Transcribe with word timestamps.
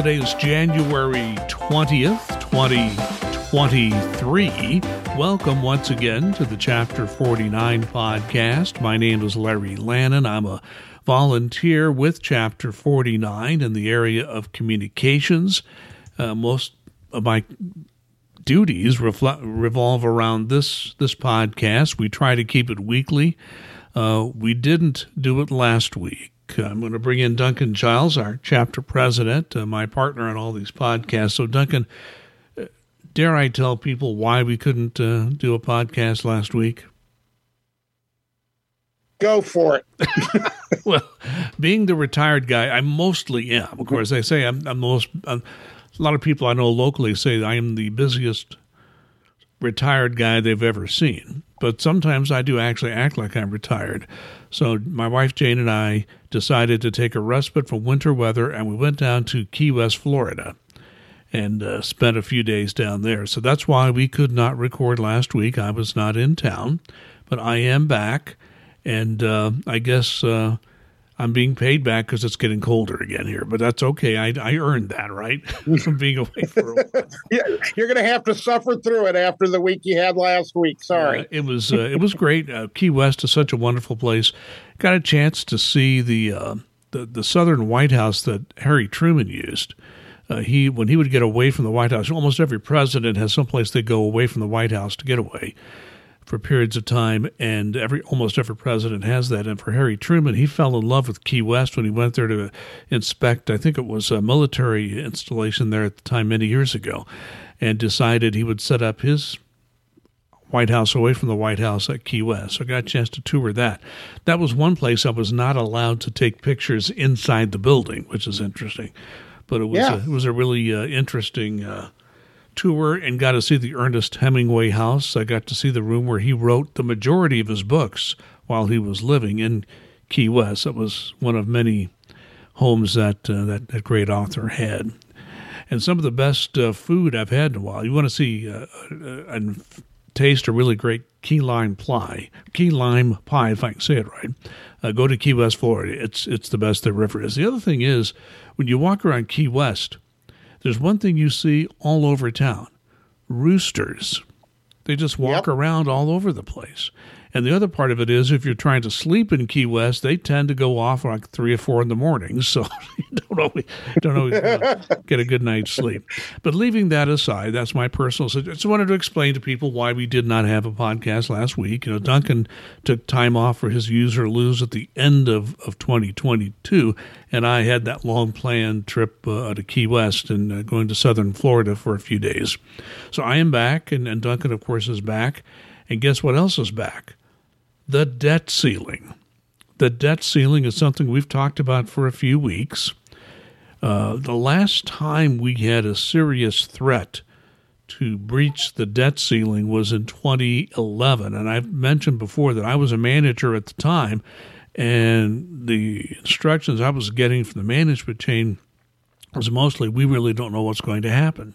Today 0.00 0.16
is 0.16 0.32
January 0.32 1.36
20th, 1.46 2.40
2023. 2.50 4.80
Welcome 5.18 5.62
once 5.62 5.90
again 5.90 6.32
to 6.32 6.46
the 6.46 6.56
Chapter 6.56 7.06
49 7.06 7.84
podcast. 7.84 8.80
My 8.80 8.96
name 8.96 9.22
is 9.22 9.36
Larry 9.36 9.76
Lannon. 9.76 10.24
I'm 10.24 10.46
a 10.46 10.62
volunteer 11.04 11.92
with 11.92 12.22
Chapter 12.22 12.72
49 12.72 13.60
in 13.60 13.74
the 13.74 13.90
area 13.90 14.24
of 14.24 14.52
communications. 14.52 15.62
Uh, 16.16 16.34
most 16.34 16.72
of 17.12 17.24
my 17.24 17.44
duties 18.42 18.96
refle- 18.96 19.40
revolve 19.42 20.02
around 20.02 20.48
this 20.48 20.94
this 20.96 21.14
podcast. 21.14 21.98
We 21.98 22.08
try 22.08 22.34
to 22.34 22.44
keep 22.44 22.70
it 22.70 22.80
weekly. 22.80 23.36
Uh, 23.94 24.30
we 24.34 24.54
didn't 24.54 25.04
do 25.20 25.42
it 25.42 25.50
last 25.50 25.94
week. 25.94 26.32
I'm 26.58 26.80
going 26.80 26.92
to 26.92 26.98
bring 26.98 27.18
in 27.18 27.36
Duncan 27.36 27.74
Giles, 27.74 28.16
our 28.16 28.40
chapter 28.42 28.82
president, 28.82 29.54
uh, 29.56 29.66
my 29.66 29.86
partner 29.86 30.28
on 30.28 30.36
all 30.36 30.52
these 30.52 30.70
podcasts. 30.70 31.32
So, 31.32 31.46
Duncan, 31.46 31.86
uh, 32.58 32.66
dare 33.14 33.36
I 33.36 33.48
tell 33.48 33.76
people 33.76 34.16
why 34.16 34.42
we 34.42 34.56
couldn't 34.56 34.98
uh, 35.00 35.30
do 35.36 35.54
a 35.54 35.60
podcast 35.60 36.24
last 36.24 36.54
week? 36.54 36.84
Go 39.18 39.42
for 39.42 39.76
it. 39.76 40.52
well, 40.84 41.06
being 41.58 41.86
the 41.86 41.94
retired 41.94 42.46
guy, 42.46 42.70
I 42.70 42.80
mostly 42.80 43.50
am. 43.50 43.78
Of 43.78 43.86
course, 43.86 44.12
I 44.12 44.22
say 44.22 44.44
I'm, 44.44 44.56
I'm 44.58 44.64
the 44.64 44.74
most. 44.74 45.08
I'm, 45.24 45.42
a 45.98 46.02
lot 46.02 46.14
of 46.14 46.22
people 46.22 46.46
I 46.46 46.54
know 46.54 46.70
locally 46.70 47.14
say 47.14 47.42
I 47.42 47.56
am 47.56 47.74
the 47.74 47.90
busiest 47.90 48.56
retired 49.60 50.16
guy 50.16 50.40
they've 50.40 50.62
ever 50.62 50.86
seen. 50.86 51.42
But 51.60 51.80
sometimes 51.80 52.32
I 52.32 52.42
do 52.42 52.58
actually 52.58 52.90
act 52.90 53.16
like 53.16 53.36
I'm 53.36 53.50
retired. 53.50 54.08
So 54.50 54.78
my 54.84 55.06
wife 55.06 55.34
Jane 55.36 55.60
and 55.60 55.70
I 55.70 56.06
decided 56.30 56.82
to 56.82 56.90
take 56.90 57.14
a 57.14 57.20
respite 57.20 57.68
from 57.68 57.84
winter 57.84 58.12
weather, 58.12 58.50
and 58.50 58.68
we 58.68 58.74
went 58.74 58.96
down 58.96 59.24
to 59.26 59.46
Key 59.46 59.70
West, 59.70 59.98
Florida, 59.98 60.56
and 61.32 61.62
uh, 61.62 61.82
spent 61.82 62.16
a 62.16 62.22
few 62.22 62.42
days 62.42 62.72
down 62.74 63.02
there. 63.02 63.26
So 63.26 63.40
that's 63.40 63.68
why 63.68 63.90
we 63.90 64.08
could 64.08 64.32
not 64.32 64.58
record 64.58 64.98
last 64.98 65.34
week. 65.34 65.58
I 65.58 65.70
was 65.70 65.94
not 65.94 66.16
in 66.16 66.34
town, 66.34 66.80
but 67.28 67.38
I 67.38 67.58
am 67.58 67.86
back, 67.86 68.36
and 68.84 69.22
uh, 69.22 69.52
I 69.66 69.78
guess 69.78 70.24
uh, 70.24 70.56
I'm 71.20 71.34
being 71.34 71.54
paid 71.54 71.84
back 71.84 72.06
because 72.06 72.24
it's 72.24 72.36
getting 72.36 72.62
colder 72.62 72.96
again 72.96 73.26
here, 73.26 73.44
but 73.44 73.60
that's 73.60 73.82
okay. 73.82 74.16
I, 74.16 74.32
I 74.40 74.54
earned 74.54 74.88
that, 74.88 75.12
right? 75.12 75.46
From 75.82 75.98
being 75.98 76.16
away 76.16 76.44
for 76.48 76.70
a 76.70 76.74
while. 76.74 77.04
yeah, 77.30 77.42
you're 77.76 77.88
going 77.88 78.02
to 78.02 78.10
have 78.10 78.24
to 78.24 78.34
suffer 78.34 78.76
through 78.76 79.06
it 79.06 79.16
after 79.16 79.46
the 79.46 79.60
week 79.60 79.80
you 79.82 79.98
had 79.98 80.16
last 80.16 80.54
week. 80.54 80.82
Sorry. 80.82 81.26
it 81.30 81.44
was 81.44 81.74
uh, 81.74 81.76
it 81.76 82.00
was 82.00 82.14
great. 82.14 82.48
Uh, 82.48 82.68
Key 82.74 82.88
West 82.88 83.22
is 83.22 83.30
such 83.30 83.52
a 83.52 83.56
wonderful 83.58 83.96
place. 83.96 84.32
Got 84.78 84.94
a 84.94 85.00
chance 85.00 85.44
to 85.44 85.58
see 85.58 86.00
the 86.00 86.32
uh, 86.32 86.54
the, 86.92 87.04
the 87.04 87.22
Southern 87.22 87.68
White 87.68 87.92
House 87.92 88.22
that 88.22 88.54
Harry 88.58 88.88
Truman 88.88 89.28
used. 89.28 89.74
Uh, 90.30 90.38
he 90.38 90.70
when 90.70 90.88
he 90.88 90.96
would 90.96 91.10
get 91.10 91.22
away 91.22 91.50
from 91.50 91.66
the 91.66 91.70
White 91.70 91.90
House, 91.90 92.10
almost 92.10 92.40
every 92.40 92.60
president 92.60 93.18
has 93.18 93.34
someplace 93.34 93.70
they 93.70 93.82
go 93.82 94.02
away 94.02 94.26
from 94.26 94.40
the 94.40 94.48
White 94.48 94.72
House 94.72 94.96
to 94.96 95.04
get 95.04 95.18
away 95.18 95.54
for 96.30 96.38
periods 96.38 96.76
of 96.76 96.84
time, 96.84 97.28
and 97.40 97.76
every 97.76 98.00
almost 98.02 98.38
every 98.38 98.54
president 98.54 99.02
has 99.02 99.30
that. 99.30 99.48
And 99.48 99.58
for 99.58 99.72
Harry 99.72 99.96
Truman, 99.96 100.36
he 100.36 100.46
fell 100.46 100.76
in 100.78 100.88
love 100.88 101.08
with 101.08 101.24
Key 101.24 101.42
West 101.42 101.76
when 101.76 101.84
he 101.84 101.90
went 101.90 102.14
there 102.14 102.28
to 102.28 102.52
inspect. 102.88 103.50
I 103.50 103.56
think 103.56 103.76
it 103.76 103.84
was 103.84 104.12
a 104.12 104.22
military 104.22 105.02
installation 105.02 105.70
there 105.70 105.82
at 105.82 105.96
the 105.96 106.02
time 106.02 106.28
many 106.28 106.46
years 106.46 106.72
ago, 106.72 107.04
and 107.60 107.80
decided 107.80 108.36
he 108.36 108.44
would 108.44 108.60
set 108.60 108.80
up 108.80 109.00
his 109.00 109.38
White 110.50 110.70
House 110.70 110.94
away 110.94 111.14
from 111.14 111.26
the 111.26 111.34
White 111.34 111.58
House 111.58 111.90
at 111.90 112.04
Key 112.04 112.22
West. 112.22 112.54
So 112.54 112.64
I 112.64 112.68
got 112.68 112.78
a 112.78 112.82
chance 112.82 113.08
to 113.08 113.20
tour 113.20 113.52
that. 113.52 113.80
That 114.24 114.38
was 114.38 114.54
one 114.54 114.76
place 114.76 115.04
I 115.04 115.10
was 115.10 115.32
not 115.32 115.56
allowed 115.56 116.00
to 116.02 116.12
take 116.12 116.42
pictures 116.42 116.90
inside 116.90 117.50
the 117.50 117.58
building, 117.58 118.04
which 118.04 118.28
is 118.28 118.40
interesting. 118.40 118.92
But 119.48 119.62
it 119.62 119.66
was 119.66 119.80
yeah. 119.80 119.94
a, 119.94 119.98
it 119.98 120.08
was 120.08 120.26
a 120.26 120.32
really 120.32 120.72
uh, 120.72 120.84
interesting. 120.84 121.64
Uh, 121.64 121.90
tour 122.54 122.94
and 122.94 123.18
got 123.18 123.32
to 123.32 123.42
see 123.42 123.56
the 123.56 123.74
Ernest 123.74 124.16
Hemingway 124.16 124.70
house. 124.70 125.16
I 125.16 125.24
got 125.24 125.46
to 125.46 125.54
see 125.54 125.70
the 125.70 125.82
room 125.82 126.06
where 126.06 126.18
he 126.18 126.32
wrote 126.32 126.74
the 126.74 126.82
majority 126.82 127.40
of 127.40 127.48
his 127.48 127.62
books 127.62 128.16
while 128.46 128.66
he 128.66 128.78
was 128.78 129.02
living 129.02 129.38
in 129.38 129.64
Key 130.08 130.28
West. 130.28 130.64
That 130.64 130.74
was 130.74 131.14
one 131.20 131.36
of 131.36 131.46
many 131.46 131.90
homes 132.54 132.94
that 132.94 133.28
uh, 133.30 133.44
that, 133.44 133.68
that 133.68 133.84
great 133.84 134.10
author 134.10 134.48
had. 134.48 134.92
And 135.70 135.82
some 135.82 135.98
of 135.98 136.02
the 136.02 136.10
best 136.10 136.58
uh, 136.58 136.72
food 136.72 137.14
I've 137.14 137.30
had 137.30 137.52
in 137.52 137.58
a 137.58 137.64
while. 137.64 137.84
You 137.84 137.92
want 137.92 138.06
to 138.06 138.10
see 138.10 138.50
uh, 138.50 138.66
uh 138.90 139.24
and 139.28 139.64
taste 140.14 140.48
a 140.48 140.52
really 140.52 140.74
great 140.74 141.02
key 141.22 141.40
lime 141.40 141.76
pie, 141.76 142.30
key 142.52 142.70
lime 142.70 143.16
pie, 143.24 143.52
if 143.52 143.62
I 143.62 143.72
can 143.72 143.80
say 143.80 143.94
it 143.94 144.08
right. 144.08 144.30
Uh, 144.82 144.92
go 144.92 145.06
to 145.06 145.16
Key 145.16 145.34
West, 145.34 145.56
Florida. 145.56 145.92
It's 146.02 146.26
it's 146.26 146.48
the 146.48 146.58
best 146.58 146.82
there 146.82 147.02
ever 147.02 147.22
is. 147.22 147.36
The 147.36 147.46
other 147.46 147.60
thing 147.60 147.82
is 147.82 148.12
when 148.56 148.68
you 148.68 148.78
walk 148.78 149.04
around 149.04 149.28
Key 149.28 149.48
West 149.48 149.98
there's 150.62 150.78
one 150.78 150.98
thing 150.98 151.16
you 151.16 151.30
see 151.30 151.66
all 151.78 152.04
over 152.06 152.30
town 152.30 152.68
roosters. 153.28 154.22
They 154.84 154.96
just 154.96 155.18
walk 155.18 155.46
yep. 155.46 155.48
around 155.48 155.88
all 155.88 156.10
over 156.10 156.32
the 156.32 156.42
place. 156.42 156.90
And 157.32 157.46
the 157.46 157.54
other 157.54 157.68
part 157.68 157.90
of 157.90 158.00
it 158.00 158.10
is 158.10 158.32
if 158.32 158.44
you're 158.44 158.54
trying 158.54 158.82
to 158.82 158.90
sleep 158.90 159.32
in 159.32 159.46
Key 159.46 159.66
West, 159.66 160.02
they 160.02 160.16
tend 160.16 160.48
to 160.48 160.54
go 160.54 160.78
off 160.78 161.04
like 161.04 161.28
three 161.28 161.54
or 161.54 161.58
four 161.58 161.80
in 161.82 161.88
the 161.88 161.96
morning. 161.96 162.42
So 162.50 162.66
you 162.98 163.16
don't 163.16 163.38
always, 163.38 163.64
don't 164.00 164.16
always 164.16 164.40
get 165.06 165.20
a 165.20 165.24
good 165.24 165.40
night's 165.40 165.70
sleep. 165.70 166.04
But 166.42 166.52
leaving 166.52 166.88
that 166.88 167.08
aside, 167.08 167.52
that's 167.52 167.76
my 167.76 167.86
personal 167.86 168.28
suggestion. 168.28 168.68
I 168.68 168.70
wanted 168.72 168.88
to 168.88 168.94
explain 168.94 169.34
to 169.34 169.40
people 169.40 169.70
why 169.70 169.92
we 169.92 170.06
did 170.06 170.26
not 170.26 170.46
have 170.46 170.66
a 170.66 170.72
podcast 170.72 171.30
last 171.30 171.56
week. 171.56 171.86
You 171.86 171.92
know, 171.92 171.98
Duncan 172.00 172.48
took 172.84 173.06
time 173.06 173.36
off 173.36 173.58
for 173.58 173.70
his 173.70 173.88
use 173.88 174.18
or 174.18 174.28
lose 174.28 174.62
at 174.62 174.72
the 174.72 174.90
end 174.96 175.28
of, 175.28 175.54
of 175.60 175.78
2022. 175.78 176.96
And 177.30 177.46
I 177.46 177.62
had 177.62 177.84
that 177.84 178.04
long 178.04 178.32
planned 178.32 178.88
trip 178.88 179.24
uh, 179.28 179.54
to 179.54 179.62
Key 179.62 179.86
West 179.86 180.28
and 180.28 180.52
uh, 180.52 180.62
going 180.62 180.88
to 180.88 180.94
southern 180.96 181.32
Florida 181.32 181.76
for 181.76 181.94
a 181.94 182.00
few 182.00 182.18
days. 182.18 182.58
So 183.12 183.22
I 183.22 183.36
am 183.36 183.52
back, 183.52 183.92
and, 183.92 184.08
and 184.08 184.20
Duncan, 184.20 184.52
of 184.52 184.64
course, 184.64 184.88
is 184.88 185.00
back. 185.00 185.44
And 185.88 186.00
guess 186.00 186.22
what 186.22 186.34
else 186.36 186.58
is 186.58 186.72
back? 186.72 187.14
The 187.90 188.06
debt 188.06 188.50
ceiling. 188.50 189.14
The 189.78 189.90
debt 189.90 190.22
ceiling 190.22 190.64
is 190.64 190.76
something 190.76 191.08
we've 191.08 191.28
talked 191.28 191.58
about 191.58 191.88
for 191.88 192.06
a 192.06 192.12
few 192.12 192.38
weeks. 192.38 192.92
Uh, 193.82 194.16
the 194.16 194.34
last 194.34 194.86
time 194.86 195.38
we 195.38 195.54
had 195.54 195.84
a 195.84 195.94
serious 195.94 196.66
threat 196.66 197.22
to 197.88 198.16
breach 198.16 198.74
the 198.74 198.86
debt 198.86 199.18
ceiling 199.18 199.68
was 199.68 199.92
in 199.92 200.06
2011. 200.06 201.34
And 201.34 201.50
I've 201.50 201.72
mentioned 201.72 202.18
before 202.18 202.54
that 202.54 202.64
I 202.64 202.76
was 202.76 202.92
a 202.92 202.96
manager 202.96 203.54
at 203.54 203.66
the 203.66 203.74
time, 203.74 204.22
and 204.76 205.66
the 205.66 206.16
instructions 206.20 206.80
I 206.80 206.90
was 206.90 207.10
getting 207.10 207.42
from 207.42 207.60
the 207.60 207.66
management 207.66 208.20
chain 208.20 208.58
was 209.34 209.50
mostly 209.50 209.88
we 209.88 210.04
really 210.04 210.32
don't 210.32 210.52
know 210.52 210.62
what's 210.62 210.80
going 210.80 211.02
to 211.02 211.10
happen. 211.10 211.54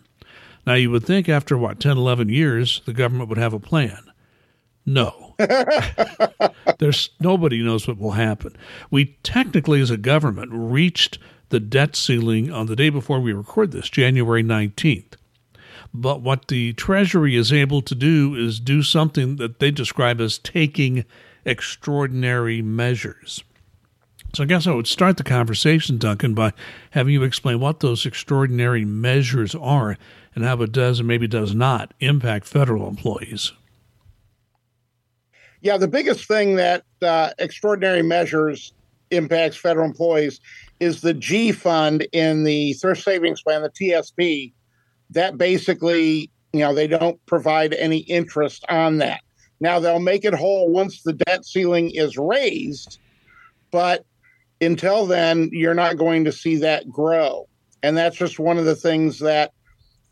Now, 0.67 0.73
you 0.73 0.91
would 0.91 1.05
think 1.05 1.29
after 1.29 1.57
what, 1.57 1.79
10, 1.79 1.95
11 1.97 2.27
years, 2.27 2.81
the 2.85 2.93
government 2.93 3.29
would 3.29 3.37
have 3.37 3.53
a 3.53 3.59
plan. 3.59 3.99
No. 4.85 5.35
There's 6.79 7.09
nobody 7.19 7.61
knows 7.63 7.87
what 7.87 7.97
will 7.97 8.11
happen. 8.11 8.55
We 8.91 9.17
technically, 9.23 9.81
as 9.81 9.89
a 9.89 9.97
government, 9.97 10.51
reached 10.53 11.17
the 11.49 11.59
debt 11.59 11.95
ceiling 11.95 12.51
on 12.51 12.67
the 12.67 12.75
day 12.75 12.89
before 12.89 13.19
we 13.19 13.33
record 13.33 13.71
this, 13.71 13.89
January 13.89 14.43
19th. 14.43 15.13
But 15.93 16.21
what 16.21 16.49
the 16.49 16.73
Treasury 16.73 17.35
is 17.35 17.53
able 17.53 17.81
to 17.83 17.95
do 17.95 18.35
is 18.35 18.59
do 18.59 18.83
something 18.83 19.37
that 19.37 19.59
they 19.59 19.71
describe 19.71 20.19
as 20.19 20.37
taking 20.37 21.05
extraordinary 21.45 22.61
measures. 22.61 23.43
So 24.33 24.43
I 24.43 24.47
guess 24.47 24.67
I 24.67 24.73
would 24.73 24.87
start 24.87 25.15
the 25.15 25.23
conversation, 25.23 25.97
Duncan, 25.97 26.33
by 26.33 26.51
having 26.91 27.13
you 27.13 27.23
explain 27.23 27.61
what 27.61 27.79
those 27.79 28.05
extraordinary 28.05 28.83
measures 28.83 29.55
are 29.55 29.97
and 30.35 30.43
how 30.43 30.61
it 30.61 30.73
does 30.73 30.99
and 30.99 31.07
maybe 31.07 31.27
does 31.27 31.55
not 31.55 31.93
impact 32.01 32.45
federal 32.45 32.89
employees. 32.89 33.53
Yeah, 35.65 35.77
the 35.77 35.87
biggest 35.87 36.27
thing 36.27 36.57
that 36.57 36.83
uh, 37.01 37.31
extraordinary 37.39 38.03
measures 38.03 38.71
impacts 39.09 39.57
federal 39.57 39.87
employees 39.87 40.39
is 40.79 41.01
the 41.01 41.15
G 41.15 41.51
fund 41.51 42.07
in 42.11 42.43
the 42.43 42.73
thrift 42.73 43.01
savings 43.01 43.41
plan, 43.41 43.63
the 43.63 43.71
TSP. 43.71 44.53
That 45.09 45.39
basically, 45.39 46.29
you 46.53 46.59
know, 46.59 46.75
they 46.75 46.85
don't 46.85 47.19
provide 47.25 47.73
any 47.73 48.01
interest 48.01 48.63
on 48.69 48.99
that. 48.99 49.21
Now 49.59 49.79
they'll 49.79 49.97
make 49.97 50.23
it 50.23 50.35
whole 50.35 50.69
once 50.69 51.01
the 51.01 51.13
debt 51.13 51.43
ceiling 51.45 51.89
is 51.95 52.15
raised, 52.15 52.99
but 53.71 54.05
until 54.61 55.07
then, 55.07 55.49
you're 55.51 55.73
not 55.73 55.97
going 55.97 56.25
to 56.25 56.31
see 56.31 56.57
that 56.57 56.87
grow. 56.91 57.49
And 57.81 57.97
that's 57.97 58.17
just 58.17 58.37
one 58.37 58.59
of 58.59 58.65
the 58.65 58.75
things 58.75 59.17
that 59.17 59.51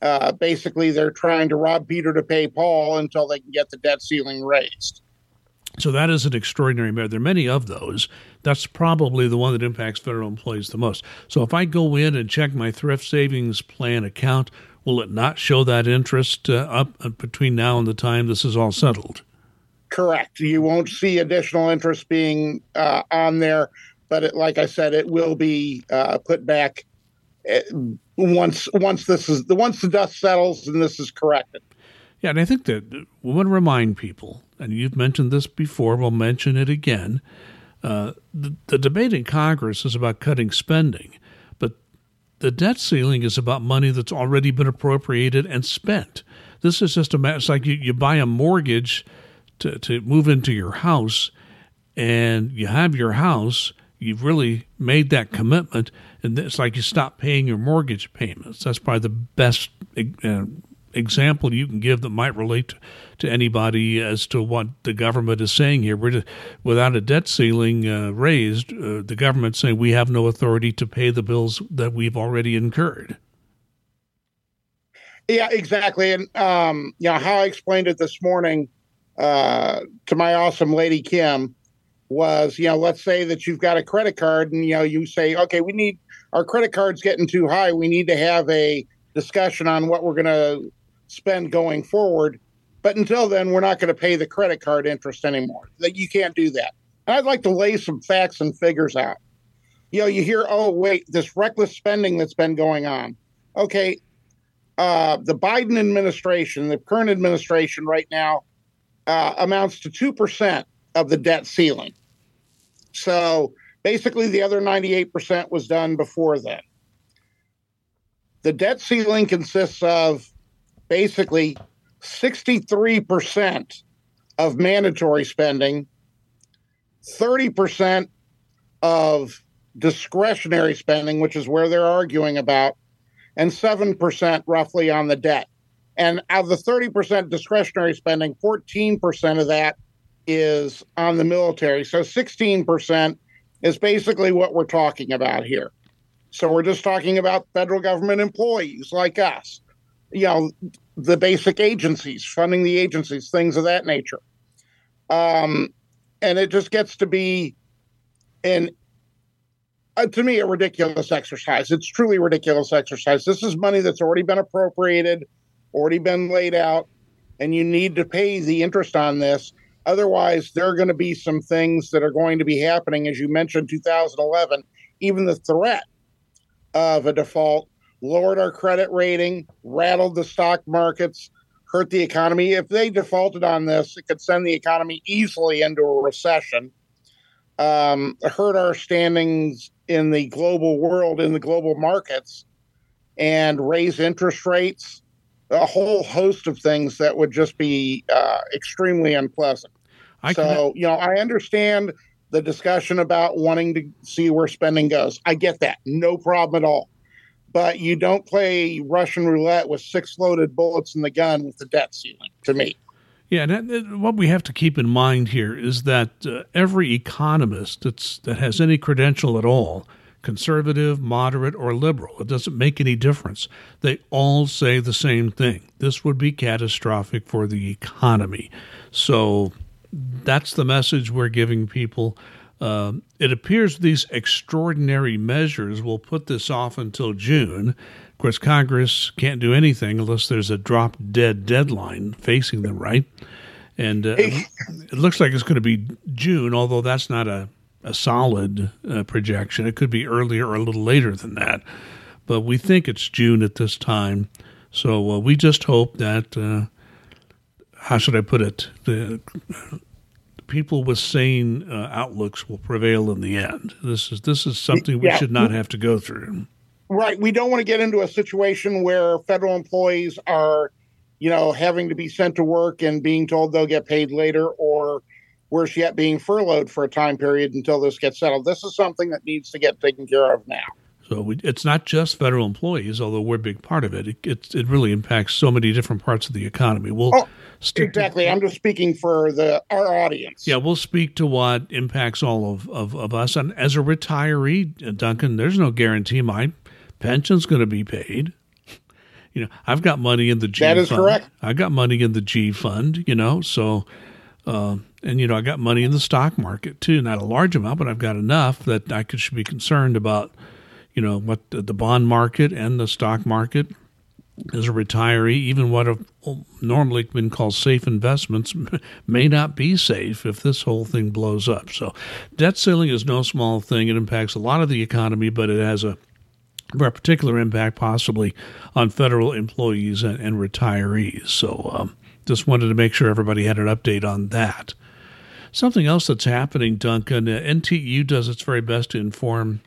uh, 0.02 0.32
basically 0.32 0.90
they're 0.90 1.12
trying 1.12 1.48
to 1.50 1.58
rob 1.58 1.88
Peter 1.88 2.12
to 2.12 2.24
pay 2.24 2.48
Paul 2.48 2.98
until 2.98 3.28
they 3.28 3.40
can 3.40 3.52
get 3.52 3.70
the 3.70 3.78
debt 3.78 4.02
ceiling 4.02 4.44
raised. 4.44 5.03
So 5.80 5.92
that 5.92 6.10
is 6.10 6.26
an 6.26 6.36
extraordinary 6.36 6.92
measure. 6.92 7.08
There 7.08 7.18
are 7.18 7.22
many 7.22 7.48
of 7.48 7.66
those. 7.66 8.08
That's 8.44 8.68
probably 8.68 9.28
the 9.28 9.38
one 9.38 9.54
that 9.54 9.64
impacts 9.64 10.00
federal 10.00 10.28
employees 10.28 10.68
the 10.68 10.78
most. 10.78 11.04
So 11.28 11.42
if 11.42 11.54
I 11.54 11.66
go 11.66 11.96
in 11.96 12.16
and 12.16 12.30
check 12.30 12.54
my 12.54 12.72
thrift 12.72 13.06
savings 13.06 13.62
plan 13.62 14.04
account, 14.04 14.52
will 14.86 15.02
it 15.02 15.10
not 15.10 15.40
show 15.40 15.64
that 15.64 15.88
interest 15.88 16.50
uh, 16.50 16.68
up 16.70 16.90
uh, 17.00 17.10
between 17.10 17.56
now 17.56 17.80
and 17.80 17.88
the 17.88 17.94
time 17.94 18.28
this 18.28 18.46
is 18.46 18.56
all 18.56 18.72
settled? 18.72 19.24
Correct. 19.90 20.40
You 20.40 20.62
won't 20.62 20.90
see 20.90 21.20
additional 21.20 21.70
interest 21.70 22.08
being 22.08 22.62
uh, 22.76 23.04
on 23.12 23.40
there, 23.40 23.70
but 24.10 24.24
it, 24.24 24.36
like 24.36 24.58
I 24.58 24.68
said, 24.68 24.94
it 24.94 25.08
will 25.08 25.36
be 25.36 25.84
uh, 25.92 26.20
put 26.20 26.46
back 26.46 26.86
uh, 27.50 27.60
once 28.16 28.70
once 28.74 29.06
this 29.06 29.28
is 29.28 29.46
the 29.46 29.56
once 29.56 29.82
the 29.82 29.90
dust 29.90 30.20
settles 30.20 30.68
and 30.68 30.82
this 30.82 31.00
is 31.00 31.10
corrected. 31.10 31.62
Yeah, 32.22 32.30
and 32.30 32.40
I 32.40 32.46
think 32.46 32.66
that 32.66 32.90
we 32.92 33.34
want 33.34 33.48
to 33.48 33.52
remind 33.52 33.98
people, 33.98 34.43
and 34.64 34.74
you've 34.74 34.96
mentioned 34.96 35.32
this 35.32 35.48
before, 35.48 35.96
we'll 35.96 36.12
mention 36.12 36.58
it 36.58 36.70
again. 36.70 37.22
Uh, 37.84 38.14
the, 38.34 38.56
the 38.68 38.78
debate 38.78 39.14
in 39.14 39.24
Congress 39.24 39.86
is 39.86 39.96
about 39.96 40.20
cutting 40.20 40.52
spending, 40.52 41.20
but 41.60 41.74
the 42.40 42.52
debt 42.52 42.80
ceiling 42.80 43.24
is 43.24 43.38
about 43.38 43.62
money 43.62 43.92
that's 43.92 44.12
already 44.12 44.52
been 44.52 44.68
appropriated 44.68 45.46
and 45.46 45.66
spent. 45.66 46.24
This 46.62 46.82
is 46.82 46.94
just 46.96 47.14
a 47.14 47.18
matter. 47.18 47.38
It's 47.38 47.50
like 47.50 47.66
you, 47.66 47.74
you 47.74 47.94
buy 47.94 48.16
a 48.16 48.26
mortgage 48.26 49.06
to, 49.60 49.78
to 49.80 50.00
move 50.02 50.28
into 50.28 50.54
your 50.54 50.72
house, 50.72 51.32
and 51.96 52.52
you 52.52 52.68
have 52.68 52.96
your 52.96 53.14
house. 53.14 53.74
You've 54.00 54.24
really 54.24 54.68
made 54.80 55.10
that 55.12 55.32
commitment, 55.32 55.92
and 56.24 56.38
it's 56.40 56.60
like 56.60 56.76
you 56.76 56.82
stop 56.82 57.18
paying 57.18 57.48
your 57.48 57.58
mortgage 57.58 58.12
payments. 58.14 58.64
That's 58.64 58.80
probably 58.80 59.00
the 59.00 59.10
best 59.10 59.70
uh, 60.24 60.46
example 60.94 61.54
you 61.54 61.68
can 61.68 61.80
give 61.80 62.02
that 62.02 62.10
might 62.10 62.36
relate 62.36 62.70
to, 62.70 62.76
to 63.20 63.30
anybody 63.30 64.02
as 64.02 64.28
to 64.28 64.42
what 64.42 64.68
the 64.84 64.94
government 64.94 65.42
is 65.42 65.52
saying 65.52 65.84
here. 65.84 65.98
Just, 66.10 66.28
without 66.64 66.96
a 66.96 67.02
debt 67.02 67.28
ceiling 67.28 67.88
uh, 67.88 68.12
raised, 68.12 68.72
uh, 68.74 69.02
the 69.04 69.16
government's 69.18 69.60
saying 69.60 69.78
we 69.78 69.92
have 69.92 70.10
no 70.10 70.28
authority 70.28 70.72
to 70.74 70.88
pay 70.88 71.10
the 71.10 71.24
bills 71.24 71.62
that 71.70 71.94
we've 71.94 72.18
already 72.18 72.56
incurred. 72.56 73.18
Yeah, 75.28 75.48
exactly. 75.52 76.12
And 76.12 76.36
um, 76.36 76.94
you 77.00 77.10
know 77.10 77.18
how 77.18 77.36
I 77.36 77.46
explained 77.46 77.88
it 77.88 77.98
this 77.98 78.22
morning 78.22 78.68
uh, 79.18 79.82
to 80.08 80.16
my 80.16 80.34
awesome 80.34 80.74
lady 80.74 81.02
Kim 81.02 81.56
was, 82.10 82.60
you 82.60 82.66
know, 82.66 82.78
let's 82.78 83.02
say 83.02 83.24
that 83.24 83.48
you've 83.48 83.60
got 83.60 83.78
a 83.78 83.84
credit 83.84 84.18
card 84.18 84.52
and 84.52 84.66
you 84.66 84.74
know 84.74 84.84
you 84.84 85.06
say, 85.06 85.36
okay, 85.36 85.62
we 85.62 85.72
need 85.72 85.98
our 86.34 86.44
credit 86.44 86.74
card's 86.74 87.02
getting 87.02 87.28
too 87.28 87.48
high. 87.48 87.72
We 87.72 87.88
need 87.88 88.08
to 88.08 88.18
have 88.18 88.50
a 88.50 88.86
discussion 89.14 89.68
on 89.68 89.88
what 89.88 90.04
we're 90.04 90.14
going 90.14 90.26
to 90.26 90.72
spend 91.14 91.52
going 91.52 91.84
forward. 91.84 92.40
But 92.82 92.98
until 92.98 93.30
then, 93.30 93.52
we're 93.52 93.62
not 93.62 93.80
going 93.80 93.88
to 93.88 93.94
pay 93.94 94.18
the 94.18 94.28
credit 94.28 94.60
card 94.60 94.86
interest 94.86 95.24
anymore. 95.24 95.70
That 95.80 95.96
you 95.96 96.10
can't 96.10 96.36
do 96.36 96.50
that. 96.50 96.74
And 97.08 97.16
I'd 97.16 97.26
like 97.26 97.44
to 97.44 97.50
lay 97.50 97.78
some 97.78 98.02
facts 98.02 98.42
and 98.42 98.58
figures 98.58 98.96
out. 98.96 99.18
You 99.92 100.02
know, 100.02 100.08
you 100.08 100.24
hear, 100.24 100.46
oh 100.50 100.72
wait, 100.72 101.06
this 101.08 101.38
reckless 101.38 101.76
spending 101.76 102.18
that's 102.18 102.34
been 102.34 102.56
going 102.56 102.86
on. 102.86 103.16
Okay, 103.56 104.00
uh, 104.80 105.18
the 105.22 105.36
Biden 105.36 105.80
administration, 105.80 106.70
the 106.70 106.80
current 106.80 107.10
administration 107.10 107.86
right 107.86 108.08
now, 108.10 108.44
uh, 109.06 109.36
amounts 109.38 109.80
to 109.82 109.92
two 109.92 110.12
percent 110.12 110.68
of 110.96 111.10
the 111.10 111.18
debt 111.18 111.46
ceiling. 111.46 111.94
So 112.92 113.54
basically, 113.84 114.28
the 114.28 114.42
other 114.42 114.60
ninety-eight 114.60 115.14
percent 115.14 115.52
was 115.52 115.68
done 115.68 115.96
before 115.96 116.40
then. 116.40 116.62
The 118.42 118.54
debt 118.54 118.82
ceiling 118.82 119.28
consists 119.28 119.84
of 119.84 120.33
basically 120.94 121.58
63% 122.02 123.84
of 124.38 124.60
mandatory 124.60 125.26
spending, 125.26 125.88
30% 127.20 128.10
of 128.84 129.44
discretionary 129.76 130.76
spending, 130.76 131.20
which 131.20 131.36
is 131.36 131.48
where 131.48 131.68
they're 131.68 131.84
arguing 131.84 132.38
about, 132.38 132.78
and 133.36 133.50
7% 133.50 134.44
roughly 134.46 134.92
on 134.92 135.08
the 135.08 135.16
debt. 135.16 135.48
And 135.98 136.22
out 136.30 136.44
of 136.44 136.50
the 136.50 136.58
30% 136.58 137.32
discretionary 137.32 137.96
spending, 137.96 138.36
14% 138.36 139.42
of 139.42 139.48
that 139.48 139.78
is 140.28 140.84
on 140.96 141.18
the 141.18 141.24
military. 141.24 141.86
So 141.86 142.02
16% 142.02 143.18
is 143.64 143.80
basically 143.80 144.32
what 144.32 144.54
we're 144.54 144.66
talking 144.66 145.12
about 145.12 145.44
here. 145.44 145.72
So 146.30 146.52
we're 146.52 146.62
just 146.62 146.84
talking 146.84 147.18
about 147.18 147.48
federal 147.56 147.80
government 147.80 148.22
employees 148.22 148.92
like 148.92 149.18
us 149.18 149.60
you 150.14 150.26
know, 150.26 150.52
the 150.98 151.18
basic 151.18 151.60
agencies, 151.60 152.24
funding 152.24 152.64
the 152.64 152.78
agencies, 152.78 153.30
things 153.30 153.58
of 153.58 153.64
that 153.64 153.86
nature. 153.86 154.20
Um, 155.10 155.70
and 156.22 156.40
it 156.40 156.50
just 156.50 156.72
gets 156.72 156.96
to 156.98 157.06
be 157.06 157.56
an 158.44 158.70
uh, 159.96 160.08
to 160.08 160.24
me 160.24 160.40
a 160.40 160.46
ridiculous 160.46 161.12
exercise. 161.12 161.70
It's 161.70 161.88
truly 161.88 162.18
ridiculous 162.18 162.74
exercise. 162.74 163.26
This 163.26 163.44
is 163.44 163.56
money 163.56 163.80
that's 163.80 164.02
already 164.02 164.24
been 164.24 164.40
appropriated, 164.40 165.26
already 165.74 166.00
been 166.00 166.30
laid 166.30 166.56
out, 166.56 166.88
and 167.40 167.54
you 167.54 167.64
need 167.64 167.96
to 167.96 168.06
pay 168.06 168.40
the 168.40 168.64
interest 168.64 168.96
on 168.96 169.20
this. 169.20 169.54
Otherwise, 169.86 170.52
there 170.54 170.66
are 170.66 170.76
going 170.76 170.88
to 170.88 170.94
be 170.94 171.14
some 171.14 171.42
things 171.42 171.92
that 171.92 172.02
are 172.02 172.12
going 172.12 172.40
to 172.40 172.46
be 172.46 172.58
happening, 172.58 173.08
as 173.08 173.20
you 173.20 173.28
mentioned, 173.28 173.70
2011. 173.70 174.64
Even 175.02 175.26
the 175.26 175.36
threat 175.36 175.84
of 176.74 177.06
a 177.06 177.14
default 177.14 177.68
lowered 178.04 178.38
our 178.38 178.52
credit 178.52 178.92
rating, 178.92 179.48
rattled 179.64 180.16
the 180.16 180.24
stock 180.24 180.62
markets, 180.68 181.32
hurt 181.72 181.90
the 181.90 182.04
economy. 182.04 182.52
If 182.52 182.68
they 182.68 182.90
defaulted 182.90 183.44
on 183.44 183.66
this, 183.66 183.98
it 183.98 184.08
could 184.08 184.22
send 184.22 184.46
the 184.46 184.54
economy 184.54 185.02
easily 185.06 185.62
into 185.62 185.82
a 185.82 186.04
recession, 186.04 186.70
um, 187.58 188.18
hurt 188.24 188.58
our 188.58 188.74
standings 188.74 189.72
in 189.88 190.12
the 190.12 190.28
global 190.28 190.80
world, 190.80 191.20
in 191.20 191.34
the 191.34 191.40
global 191.40 191.76
markets, 191.76 192.46
and 193.18 193.68
raise 193.68 194.00
interest 194.00 194.46
rates. 194.46 195.02
A 195.50 195.66
whole 195.66 196.04
host 196.04 196.48
of 196.48 196.60
things 196.60 196.98
that 196.98 197.16
would 197.16 197.32
just 197.32 197.58
be 197.58 198.04
uh, 198.12 198.40
extremely 198.54 199.14
unpleasant. 199.14 199.72
I 200.24 200.34
so, 200.34 200.74
you 200.76 200.88
know, 200.88 200.96
I 200.96 201.20
understand 201.20 201.94
the 202.32 202.42
discussion 202.42 202.98
about 202.98 203.38
wanting 203.38 203.74
to 203.76 203.92
see 204.02 204.30
where 204.30 204.48
spending 204.48 204.88
goes. 204.88 205.22
I 205.26 205.36
get 205.36 205.60
that. 205.60 205.78
No 205.86 206.18
problem 206.18 206.64
at 206.64 206.68
all 206.68 206.90
but 207.54 207.80
you 207.80 207.96
don't 207.96 208.26
play 208.26 208.80
Russian 208.82 209.26
roulette 209.28 209.70
with 209.70 209.82
six 209.82 210.18
loaded 210.20 210.56
bullets 210.56 210.96
in 210.96 211.02
the 211.02 211.10
gun 211.10 211.44
with 211.44 211.58
the 211.58 211.66
debt 211.66 211.96
ceiling, 211.96 212.32
to 212.44 212.54
me. 212.54 212.76
Yeah, 213.30 213.44
and 213.44 214.02
what 214.02 214.16
we 214.16 214.28
have 214.28 214.44
to 214.44 214.54
keep 214.54 214.78
in 214.78 214.88
mind 214.88 215.30
here 215.30 215.58
is 215.58 215.84
that 215.84 216.10
uh, 216.26 216.44
every 216.54 216.94
economist 216.94 217.82
that's, 217.82 218.20
that 218.20 218.38
has 218.38 218.62
any 218.62 218.78
credential 218.78 219.40
at 219.40 219.46
all, 219.46 219.88
conservative, 220.22 221.02
moderate, 221.02 221.56
or 221.56 221.74
liberal, 221.74 222.20
it 222.20 222.28
doesn't 222.28 222.58
make 222.58 222.80
any 222.80 222.96
difference. 222.96 223.48
They 223.82 224.00
all 224.10 224.46
say 224.46 224.80
the 224.80 224.94
same 224.94 225.32
thing. 225.32 225.72
This 225.80 226.04
would 226.04 226.18
be 226.18 226.32
catastrophic 226.32 227.28
for 227.28 227.48
the 227.48 227.72
economy. 227.72 228.52
So 228.92 229.52
that's 229.92 230.54
the 230.54 230.66
message 230.66 231.10
we're 231.10 231.30
giving 231.30 231.68
people. 231.68 232.18
Uh, 232.64 232.94
it 233.20 233.30
appears 233.30 233.80
these 233.80 234.06
extraordinary 234.10 235.18
measures 235.18 235.82
will 235.82 236.00
put 236.00 236.28
this 236.28 236.50
off 236.50 236.78
until 236.78 237.12
June. 237.12 237.70
Of 237.70 238.18
course, 238.20 238.38
Congress 238.38 239.12
can't 239.18 239.42
do 239.42 239.54
anything 239.54 240.00
unless 240.00 240.30
there's 240.30 240.50
a 240.50 240.58
drop 240.58 240.96
dead 241.12 241.46
deadline 241.46 242.14
facing 242.14 242.62
them, 242.62 242.80
right? 242.80 243.04
And 243.78 244.06
uh, 244.06 244.16
it 244.18 244.94
looks 244.94 245.20
like 245.20 245.34
it's 245.34 245.44
going 245.44 245.56
to 245.56 245.62
be 245.62 245.86
June, 246.14 246.54
although 246.54 246.80
that's 246.80 247.10
not 247.10 247.28
a, 247.28 247.50
a 247.84 247.94
solid 247.94 248.72
uh, 248.90 249.04
projection. 249.04 249.68
It 249.68 249.76
could 249.76 249.90
be 249.90 250.08
earlier 250.08 250.48
or 250.48 250.56
a 250.56 250.64
little 250.64 250.86
later 250.86 251.18
than 251.18 251.36
that. 251.36 251.64
But 252.28 252.42
we 252.42 252.58
think 252.58 252.88
it's 252.88 253.10
June 253.10 253.44
at 253.44 253.56
this 253.56 253.76
time. 253.76 254.30
So 254.72 255.12
uh, 255.12 255.20
we 255.20 255.36
just 255.36 255.66
hope 255.66 255.98
that, 255.98 256.38
uh, 256.38 256.68
how 257.76 257.98
should 257.98 258.16
I 258.16 258.22
put 258.22 258.42
it, 258.42 258.70
the 258.86 259.20
people 260.48 260.84
with 260.84 261.00
sane 261.00 261.70
uh, 261.70 261.90
outlooks 261.92 262.48
will 262.48 262.58
prevail 262.58 263.12
in 263.12 263.22
the 263.22 263.38
end. 263.38 263.74
This 263.84 264.12
is 264.12 264.22
this 264.22 264.46
is 264.46 264.60
something 264.60 265.00
we 265.00 265.08
yeah. 265.08 265.18
should 265.18 265.32
not 265.32 265.52
have 265.52 265.68
to 265.70 265.78
go 265.78 266.00
through. 266.00 266.48
Right. 266.90 267.20
We 267.20 267.32
don't 267.32 267.50
want 267.50 267.62
to 267.62 267.66
get 267.66 267.80
into 267.80 268.02
a 268.02 268.08
situation 268.08 268.84
where 268.84 269.18
federal 269.20 269.56
employees 269.56 270.20
are, 270.28 270.72
you 271.20 271.30
know, 271.30 271.52
having 271.52 271.90
to 271.90 271.96
be 271.96 272.08
sent 272.08 272.36
to 272.36 272.44
work 272.44 272.82
and 272.82 273.02
being 273.02 273.26
told 273.28 273.52
they'll 273.52 273.66
get 273.66 273.86
paid 273.86 274.12
later, 274.12 274.48
or 274.48 275.02
worse 275.50 275.76
yet, 275.76 275.96
being 275.96 276.20
furloughed 276.20 276.70
for 276.70 276.84
a 276.84 276.90
time 276.90 277.18
period 277.18 277.54
until 277.54 277.80
this 277.80 277.98
gets 277.98 278.20
settled. 278.20 278.46
This 278.46 278.64
is 278.64 278.76
something 278.76 279.10
that 279.10 279.26
needs 279.26 279.50
to 279.52 279.60
get 279.60 279.80
taken 279.80 280.06
care 280.06 280.34
of 280.34 280.48
now. 280.48 280.62
So 281.08 281.22
we, 281.22 281.40
it's 281.44 281.66
not 281.66 281.86
just 281.86 282.18
federal 282.18 282.46
employees, 282.46 283.02
although 283.02 283.22
we're 283.22 283.36
a 283.36 283.40
big 283.40 283.62
part 283.62 283.84
of 283.84 283.94
it. 283.94 284.08
It, 284.08 284.18
it, 284.24 284.56
it 284.56 284.68
really 284.68 284.92
impacts 284.92 285.34
so 285.34 285.52
many 285.52 285.74
different 285.74 286.04
parts 286.04 286.28
of 286.28 286.34
the 286.34 286.46
economy. 286.46 286.92
We'll 286.92 287.12
oh, 287.14 287.28
exactly. 287.76 288.26
To, 288.26 288.32
I'm 288.32 288.42
just 288.42 288.56
speaking 288.56 288.94
for 288.94 289.32
the 289.32 289.64
our 289.70 289.98
audience. 289.98 290.48
Yeah, 290.48 290.58
we'll 290.58 290.76
speak 290.76 291.16
to 291.16 291.26
what 291.26 291.64
impacts 291.70 292.24
all 292.24 292.54
of, 292.54 292.70
of, 292.70 292.96
of 292.96 293.14
us. 293.14 293.36
And 293.36 293.54
as 293.58 293.76
a 293.76 293.80
retiree, 293.80 294.86
uh, 294.86 294.92
Duncan, 294.92 295.38
there's 295.38 295.58
no 295.58 295.72
guarantee 295.72 296.22
my 296.22 296.52
pension's 297.00 297.46
going 297.46 297.62
to 297.62 297.66
be 297.66 297.84
paid. 297.84 298.34
You 299.34 299.44
know, 299.44 299.48
I've 299.66 299.82
got 299.82 300.00
money 300.00 300.30
in 300.30 300.40
the 300.40 300.48
G 300.48 300.64
that 300.64 300.78
is 300.78 300.90
fund. 300.90 301.00
correct. 301.00 301.30
I 301.42 301.54
got 301.54 301.72
money 301.72 302.02
in 302.02 302.14
the 302.14 302.22
G 302.22 302.52
fund. 302.52 303.04
You 303.08 303.16
know, 303.16 303.42
so. 303.42 303.86
Uh, 304.46 304.76
and 305.02 305.22
you 305.22 305.28
know, 305.28 305.38
I 305.38 305.42
got 305.42 305.58
money 305.60 305.84
in 305.84 305.92
the 305.92 306.02
stock 306.02 306.38
market 306.38 306.82
too. 306.82 307.02
Not 307.02 307.22
a 307.22 307.26
large 307.26 307.56
amount, 307.56 307.80
but 307.80 307.88
I've 307.88 307.98
got 307.98 308.18
enough 308.18 308.60
that 308.66 308.92
I 308.92 309.04
could 309.04 309.22
should 309.22 309.36
be 309.36 309.44
concerned 309.44 309.96
about 309.96 310.32
you 310.94 311.02
know 311.02 311.18
what 311.18 311.40
the 311.50 311.74
bond 311.74 312.08
market 312.08 312.52
and 312.52 312.80
the 312.80 312.88
stock 312.88 313.26
market 313.26 313.68
as 314.54 314.68
a 314.68 314.72
retiree, 314.72 315.36
even 315.36 315.70
what 315.70 315.86
have 315.86 316.04
normally 316.62 317.04
been 317.04 317.30
called 317.30 317.54
safe 317.54 317.86
investments, 317.86 318.54
may 319.08 319.28
not 319.28 319.56
be 319.56 319.78
safe 319.78 320.26
if 320.26 320.42
this 320.42 320.64
whole 320.64 320.86
thing 320.86 321.12
blows 321.12 321.48
up. 321.48 321.70
So, 321.70 321.94
debt 322.36 322.58
ceiling 322.58 322.90
is 322.90 323.06
no 323.06 323.22
small 323.22 323.62
thing. 323.62 323.90
It 323.90 323.96
impacts 323.96 324.36
a 324.36 324.40
lot 324.40 324.62
of 324.62 324.70
the 324.70 324.82
economy, 324.82 325.30
but 325.30 325.50
it 325.50 325.60
has 325.60 325.84
a 325.84 325.98
particular 326.78 327.38
impact 327.38 327.76
possibly 327.76 328.34
on 328.76 328.90
federal 328.90 329.32
employees 329.32 330.04
and, 330.04 330.20
and 330.20 330.38
retirees. 330.38 331.30
So 331.30 331.70
um, 331.74 331.98
just 332.26 332.48
wanted 332.48 332.70
to 332.70 332.74
make 332.74 332.94
sure 332.94 333.10
everybody 333.10 333.46
had 333.46 333.60
an 333.60 333.68
update 333.68 334.04
on 334.04 334.30
that. 334.30 334.74
Something 335.52 335.86
else 335.86 336.08
that's 336.08 336.26
happening, 336.26 336.78
Duncan, 336.78 337.28
uh, 337.28 337.40
NTU 337.40 338.08
does 338.08 338.28
its 338.28 338.42
very 338.42 338.62
best 338.62 338.92
to 338.92 338.98
inform 338.98 339.62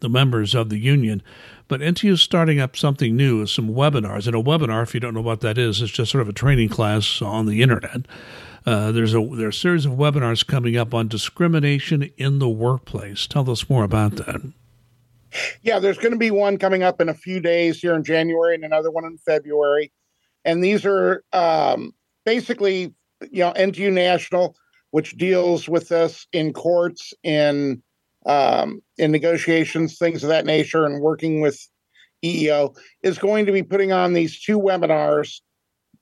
the 0.00 0.08
members 0.08 0.54
of 0.54 0.70
the 0.70 0.78
union, 0.78 1.22
but 1.68 1.80
NTU 1.80 2.12
is 2.12 2.22
starting 2.22 2.58
up 2.58 2.76
something 2.76 3.14
new, 3.14 3.42
is 3.42 3.52
some 3.52 3.68
webinars. 3.68 4.26
And 4.26 4.34
a 4.34 4.42
webinar, 4.42 4.82
if 4.82 4.94
you 4.94 5.00
don't 5.00 5.14
know 5.14 5.20
what 5.20 5.40
that 5.42 5.58
is, 5.58 5.80
is 5.80 5.90
just 5.90 6.10
sort 6.10 6.22
of 6.22 6.28
a 6.28 6.32
training 6.32 6.70
class 6.70 7.22
on 7.22 7.46
the 7.46 7.62
internet. 7.62 8.06
Uh, 8.66 8.90
there's 8.92 9.14
a 9.14 9.20
there's 9.20 9.56
a 9.56 9.58
series 9.58 9.86
of 9.86 9.92
webinars 9.92 10.46
coming 10.46 10.76
up 10.76 10.92
on 10.92 11.08
discrimination 11.08 12.10
in 12.16 12.38
the 12.38 12.48
workplace. 12.48 13.26
Tell 13.26 13.48
us 13.50 13.68
more 13.70 13.84
about 13.84 14.16
that. 14.16 14.52
Yeah, 15.62 15.78
there's 15.78 15.98
going 15.98 16.12
to 16.12 16.18
be 16.18 16.30
one 16.30 16.58
coming 16.58 16.82
up 16.82 17.00
in 17.00 17.08
a 17.08 17.14
few 17.14 17.40
days 17.40 17.80
here 17.80 17.94
in 17.94 18.02
January 18.02 18.54
and 18.54 18.64
another 18.64 18.90
one 18.90 19.04
in 19.04 19.18
February. 19.18 19.92
And 20.44 20.64
these 20.64 20.86
are 20.86 21.22
um, 21.32 21.92
basically, 22.24 22.94
you 23.30 23.40
know, 23.40 23.52
NTU 23.52 23.92
National, 23.92 24.56
which 24.90 25.16
deals 25.16 25.68
with 25.68 25.88
this 25.88 26.26
in 26.32 26.52
courts, 26.52 27.12
in 27.22 27.82
um, 28.28 28.80
in 28.98 29.10
negotiations, 29.10 29.98
things 29.98 30.22
of 30.22 30.28
that 30.28 30.46
nature, 30.46 30.84
and 30.84 31.00
working 31.00 31.40
with 31.40 31.58
EEO, 32.24 32.76
is 33.02 33.18
going 33.18 33.46
to 33.46 33.52
be 33.52 33.62
putting 33.62 33.90
on 33.90 34.12
these 34.12 34.40
two 34.40 34.60
webinars 34.60 35.40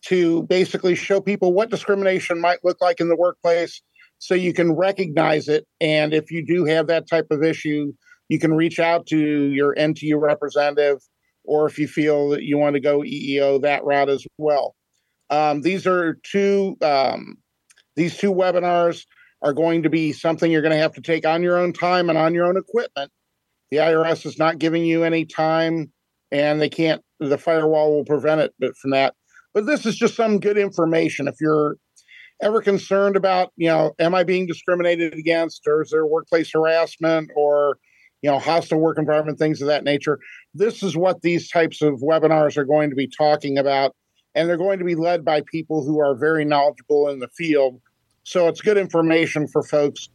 to 0.03 0.43
basically 0.45 0.95
show 0.95 1.21
people 1.21 1.53
what 1.53 1.71
discrimination 1.71 2.41
might 2.41 2.65
look 2.65 2.81
like 2.81 3.01
in 3.01 3.09
the 3.09 3.17
workplace 3.17 3.81
so 4.19 4.35
you 4.35 4.53
can 4.53 4.73
recognize 4.73 5.49
it. 5.49 5.67
And 5.81 6.13
if 6.13 6.31
you 6.31 6.45
do 6.45 6.65
have 6.65 6.89
that 6.89 7.09
type 7.09 7.27
of 7.31 7.43
issue, 7.43 7.93
you 8.29 8.39
can 8.39 8.55
reach 8.55 8.81
out 8.81 9.07
to 9.07 9.19
your 9.19 9.75
NTU 9.77 10.21
representative, 10.21 10.99
or 11.45 11.67
if 11.67 11.79
you 11.79 11.87
feel 11.87 12.31
that 12.31 12.43
you 12.43 12.59
want 12.59 12.75
to 12.75 12.81
go 12.81 13.01
EEO 13.01 13.63
that 13.63 13.85
route 13.85 14.09
as 14.09 14.27
well. 14.37 14.75
Um, 15.31 15.63
these 15.63 15.87
are 15.87 16.19
two. 16.25 16.77
Um, 16.83 17.37
these 17.95 18.17
two 18.17 18.33
webinars 18.33 19.05
are 19.47 19.53
going 19.53 19.85
to 19.85 19.91
be 19.91 20.13
something 20.13 20.51
you're 20.51 20.63
going 20.63 20.73
to 20.73 20.79
have 20.79 20.95
to 20.95 21.01
take 21.01 21.25
on 21.25 21.41
your 21.41 21.57
own 21.57 21.73
time 21.73 22.09
and 22.09 22.19
on 22.19 22.35
your 22.35 22.47
own 22.47 22.57
equipment. 22.57 23.13
The 23.71 23.77
IRS 23.77 24.27
is 24.27 24.39
not 24.39 24.59
giving 24.59 24.85
you 24.85 25.05
any 25.05 25.25
time, 25.25 25.93
and 26.33 26.61
they 26.61 26.69
can't. 26.69 27.01
The 27.21 27.39
firewall 27.39 27.93
will 27.93 28.05
prevent 28.05 28.41
it, 28.41 28.55
but 28.59 28.77
from 28.77 28.91
that. 28.91 29.15
But 29.55 29.67
this 29.67 29.87
is 29.87 29.97
just 29.97 30.17
some 30.17 30.41
good 30.41 30.59
information. 30.59 31.29
If 31.29 31.37
you're 31.41 31.77
ever 32.43 32.61
concerned 32.61 33.15
about, 33.15 33.53
you 33.57 33.69
know, 33.69 33.93
am 34.01 34.17
I 34.17 34.25
being 34.25 34.47
discriminated 34.47 35.15
against, 35.15 35.63
or 35.67 35.83
is 35.83 35.91
there 35.91 36.05
workplace 36.05 36.51
harassment, 36.53 37.31
or 37.37 37.79
you 38.23 38.31
know, 38.33 38.41
hostile 38.41 38.81
work 38.81 38.99
environment, 38.99 39.39
things 39.39 39.61
of 39.61 39.69
that 39.69 39.85
nature. 39.85 40.19
This 40.53 40.83
is 40.83 40.97
what 40.97 41.23
these 41.23 41.49
types 41.49 41.81
of 41.83 42.01
webinars 42.01 42.57
are 42.57 42.65
going 42.65 42.91
to 42.91 42.97
be 42.97 43.09
talking 43.09 43.59
about. 43.59 43.95
And 44.35 44.49
they're 44.49 44.57
going 44.57 44.81
to 44.81 44.85
be 44.85 44.97
led 44.97 45.25
by 45.25 45.43
people 45.51 45.85
who 45.85 46.01
are 46.01 46.17
very 46.17 46.45
knowledgeable 46.45 47.09
in 47.09 47.21
the 47.21 47.29
field. 47.29 47.81
So 48.27 48.49
it's 48.49 48.61
good 48.61 48.77
information 48.77 49.47
for 49.47 49.63
folks, 49.63 50.09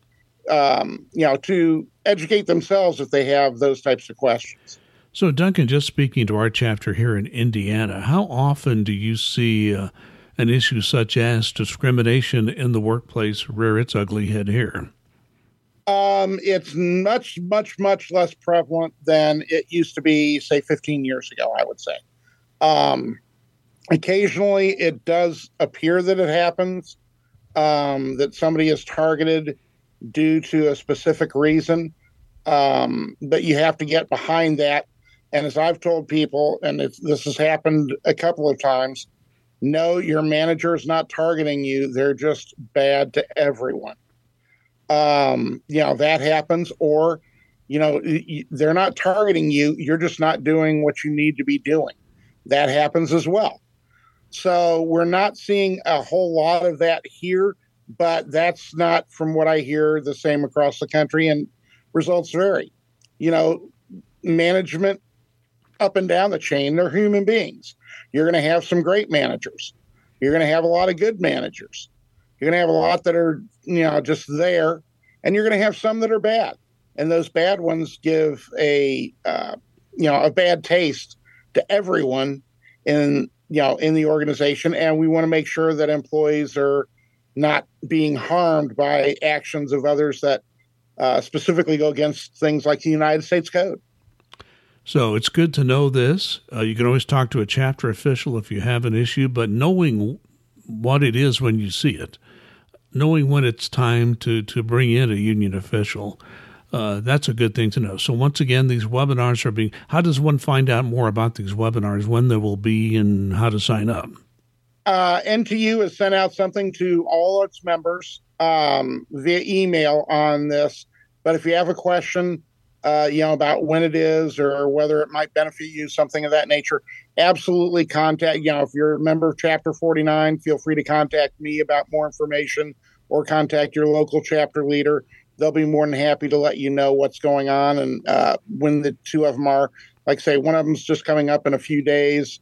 um, 0.50 1.06
you 1.14 1.26
know, 1.26 1.38
to 1.38 1.88
educate 2.06 2.46
themselves 2.46 3.00
if 3.00 3.10
they 3.10 3.24
have 3.24 3.60
those 3.60 3.82
types 3.82 4.10
of 4.10 4.18
questions. 4.18 4.80
So, 5.14 5.32
Duncan, 5.32 5.70
just 5.70 5.88
speaking 5.88 6.28
to 6.28 6.36
our 6.36 6.50
chapter 6.50 6.94
here 6.94 7.18
in 7.18 7.26
Indiana, 7.28 8.02
how 8.02 8.26
often 8.26 8.84
do 8.84 8.92
you 8.92 9.16
see 9.16 9.74
uh, 9.74 9.90
an 10.38 10.50
issue 10.50 10.82
such 10.82 11.16
as 11.16 11.54
discrimination 11.54 12.50
in 12.50 12.74
the 12.74 12.82
workplace 12.82 13.48
rear 13.48 13.80
its 13.80 13.96
ugly 13.96 14.28
head 14.28 14.50
here? 14.50 14.90
Um, 15.88 16.38
it's 16.44 16.76
much, 16.76 17.40
much, 17.40 17.80
much 17.80 18.12
less 18.12 18.34
prevalent 18.34 18.94
than 19.06 19.46
it 19.48 19.68
used 19.70 19.96
to 19.96 20.02
be, 20.02 20.42
say, 20.42 20.60
15 20.60 21.06
years 21.06 21.32
ago, 21.32 21.56
I 21.58 21.64
would 21.64 21.80
say. 21.80 21.96
Um, 22.60 23.20
occasionally, 23.90 24.72
it 24.72 25.06
does 25.06 25.50
appear 25.62 26.02
that 26.02 26.20
it 26.20 26.30
happens, 26.30 26.98
um, 27.56 28.18
that 28.18 28.36
somebody 28.36 28.70
is 28.70 28.84
targeted 28.84 29.58
due 30.12 30.42
to 30.42 30.70
a 30.70 30.76
specific 30.76 31.36
reason. 31.36 31.94
Um, 32.46 33.16
but 33.22 33.44
you 33.44 33.56
have 33.58 33.78
to 33.78 33.86
get 33.86 34.10
behind 34.10 34.60
that. 34.60 34.88
And 35.32 35.46
as 35.46 35.58
I've 35.58 35.80
told 35.80 36.08
people, 36.08 36.60
and 36.64 36.80
this 36.80 37.24
has 37.24 37.38
happened 37.38 37.96
a 38.04 38.14
couple 38.14 38.50
of 38.50 38.60
times, 38.60 39.08
no, 39.62 39.98
your 39.98 40.22
manager 40.22 40.76
is 40.76 40.86
not 40.86 41.10
targeting 41.10 41.64
you. 41.64 41.94
They're 41.94 42.16
just 42.16 42.54
bad 42.74 43.14
to 43.14 43.26
everyone 43.38 43.96
um, 44.92 45.62
you 45.68 45.80
know, 45.80 45.96
that 45.96 46.20
happens, 46.20 46.72
or, 46.80 47.22
you 47.70 47.80
know, 47.80 48.02
they're 48.52 48.74
not 48.74 48.98
targeting 48.98 49.50
you. 49.50 49.74
You're 49.78 49.98
just 49.98 50.20
not 50.20 50.44
doing 50.44 50.84
what 50.84 51.04
you 51.04 51.12
need 51.12 51.38
to 51.38 51.46
be 51.46 51.60
doing. 51.60 51.96
That 52.46 52.68
happens 52.68 53.14
as 53.14 53.28
well. 53.28 53.62
So 54.32 54.82
we're 54.84 55.06
not 55.06 55.38
seeing 55.38 55.82
a 55.86 56.02
whole 56.02 56.36
lot 56.36 56.66
of 56.66 56.80
that 56.80 57.02
here, 57.06 57.56
but 57.98 58.32
that's 58.32 58.74
not, 58.76 59.12
from 59.12 59.34
what 59.34 59.48
I 59.48 59.60
hear, 59.60 60.02
the 60.02 60.16
same 60.16 60.44
across 60.44 60.80
the 60.80 60.88
country, 60.88 61.28
and 61.28 61.48
results 61.94 62.32
vary. 62.32 62.72
You 63.20 63.32
know, 63.32 63.70
management 64.24 65.02
up 65.80 65.98
and 65.98 66.08
down 66.08 66.32
the 66.32 66.40
chain, 66.40 66.76
they're 66.76 66.90
human 66.90 67.26
beings. 67.26 67.76
You're 68.14 68.30
going 68.30 68.42
to 68.42 68.50
have 68.50 68.64
some 68.64 68.82
great 68.82 69.12
managers. 69.12 69.74
You're 70.20 70.32
going 70.32 70.48
to 70.48 70.54
have 70.54 70.64
a 70.64 70.68
lot 70.68 70.90
of 70.90 70.98
good 70.98 71.20
managers. 71.20 71.90
You're 72.40 72.50
going 72.50 72.58
to 72.58 72.62
have 72.62 72.70
a 72.70 72.72
lot 72.72 73.04
that 73.04 73.16
are, 73.16 73.44
you 73.64 73.84
know, 73.84 74.00
just 74.00 74.26
there, 74.30 74.82
and 75.24 75.36
you're 75.36 75.48
going 75.48 75.60
to 75.60 75.64
have 75.64 75.76
some 75.76 76.00
that 76.00 76.12
are 76.12 76.20
bad. 76.20 76.56
And 76.96 77.12
those 77.12 77.30
bad 77.30 77.60
ones 77.60 78.00
give 78.02 78.48
a, 78.58 79.14
uh, 79.26 79.56
you 79.98 80.06
know, 80.06 80.22
a 80.22 80.32
bad 80.32 80.64
taste 80.64 81.18
to 81.54 81.72
everyone 81.72 82.44
in, 82.86 83.30
you 83.52 83.62
know, 83.62 83.76
in 83.76 83.94
the 83.94 84.06
organization. 84.06 84.74
And 84.74 84.98
we 84.98 85.08
want 85.08 85.24
to 85.24 85.28
make 85.28 85.46
sure 85.46 85.74
that 85.74 85.90
employees 85.90 86.58
are 86.58 86.88
not 87.36 87.68
being 87.88 88.16
harmed 88.16 88.76
by 88.76 89.16
actions 89.22 89.72
of 89.72 89.86
others 89.86 90.22
that 90.22 90.44
uh, 90.98 91.22
specifically 91.22 91.78
go 91.78 91.90
against 91.90 92.38
things 92.38 92.66
like 92.66 92.80
the 92.80 92.90
United 92.90 93.24
States 93.24 93.50
Code. 93.50 93.80
So 94.84 95.16
it's 95.16 95.30
good 95.30 95.54
to 95.56 95.64
know 95.64 95.90
this. 95.90 96.40
Uh, 96.52 96.62
you 96.62 96.76
can 96.76 96.86
always 96.86 97.06
talk 97.06 97.30
to 97.32 97.42
a 97.42 97.46
chapter 97.46 97.90
official 97.90 98.38
if 98.38 98.52
you 98.52 98.62
have 98.62 98.86
an 98.86 98.96
issue, 98.96 99.28
but 99.28 99.50
knowing 99.50 100.20
what 100.66 101.04
it 101.04 101.16
is 101.16 101.40
when 101.40 101.60
you 101.60 101.70
see 101.70 101.92
it 101.92 102.18
knowing 102.94 103.30
when 103.30 103.44
it's 103.44 103.70
time 103.70 104.16
to, 104.16 104.42
to 104.44 104.64
bring 104.64 104.92
in 104.92 105.12
a 105.12 105.16
union 105.16 105.54
official, 105.54 106.20
uh, 106.74 107.00
that's 107.02 107.28
a 107.28 107.34
good 107.34 107.54
thing 107.54 107.70
to 107.72 107.80
know. 107.80 107.98
So 107.98 108.14
once 108.14 108.40
again, 108.40 108.68
these 108.68 108.86
webinars 108.86 109.46
are 109.46 109.52
being. 109.52 109.72
How 109.90 110.02
does 110.02 110.20
one 110.20 110.38
find 110.38 110.70
out 110.70 110.86
more 110.86 111.08
about 111.08 111.36
these 111.36 111.54
webinars? 111.54 112.06
When 112.06 112.28
there 112.28 112.40
will 112.40 112.58
be, 112.58 112.96
and 112.96 113.34
how 113.34 113.50
to 113.50 113.60
sign 113.60 113.90
up? 113.90 114.10
Uh, 114.86 115.22
NTU 115.22 115.82
has 115.82 115.96
sent 115.96 116.16
out 116.16 116.34
something 116.34 116.74
to 116.74 117.06
all 117.08 117.44
its 117.44 117.64
members 117.64 118.22
um, 118.40 119.06
via 119.12 119.42
email 119.46 120.06
on 120.10 120.48
this. 120.48 120.86
But 121.24 121.36
if 121.36 121.46
you 121.46 121.54
have 121.54 121.70
a 121.70 121.76
question, 121.76 122.42
uh, 122.84 123.08
you 123.12 123.20
know 123.20 123.34
about 123.34 123.66
when 123.66 123.84
it 123.84 123.96
is 123.96 124.40
or 124.40 124.68
whether 124.70 125.02
it 125.02 125.10
might 125.10 125.34
benefit 125.34 125.66
you, 125.66 125.88
something 125.88 126.26
of 126.26 126.32
that 126.32 126.48
nature, 126.48 126.82
absolutely 127.18 127.86
contact. 127.86 128.40
You 128.40 128.52
know, 128.52 128.62
if 128.62 128.72
you're 128.74 128.96
a 128.96 129.00
member 129.00 129.30
of 129.30 129.38
Chapter 129.38 129.74
49, 129.74 130.40
feel 130.40 130.58
free 130.58 130.76
to 130.76 130.84
contact 130.84 131.40
me 131.40 131.60
about 131.60 131.86
more 131.92 132.08
information 132.08 132.74
or 133.10 133.24
contact 133.24 133.76
your 133.76 133.88
local 133.88 134.22
chapter 134.24 134.66
leader. 134.66 135.04
They'll 135.42 135.52
be 135.52 135.66
more 135.66 135.88
than 135.88 135.94
happy 135.94 136.30
to 136.30 136.38
let 136.38 136.60
you 136.60 136.70
know 136.70 136.94
what's 136.94 137.18
going 137.18 137.50
on 137.50 137.80
and 137.80 138.08
uh, 138.08 138.38
when 138.60 138.84
the 138.84 138.96
two 139.04 139.26
of 139.26 139.34
them 139.34 139.48
are. 139.48 139.72
Like 140.06 140.20
say, 140.20 140.38
one 140.38 140.54
of 140.54 140.66
them's 140.66 140.84
just 140.84 141.04
coming 141.04 141.32
up 141.32 141.48
in 141.48 141.56
a 141.56 141.60
few 141.60 141.82
days, 141.84 142.40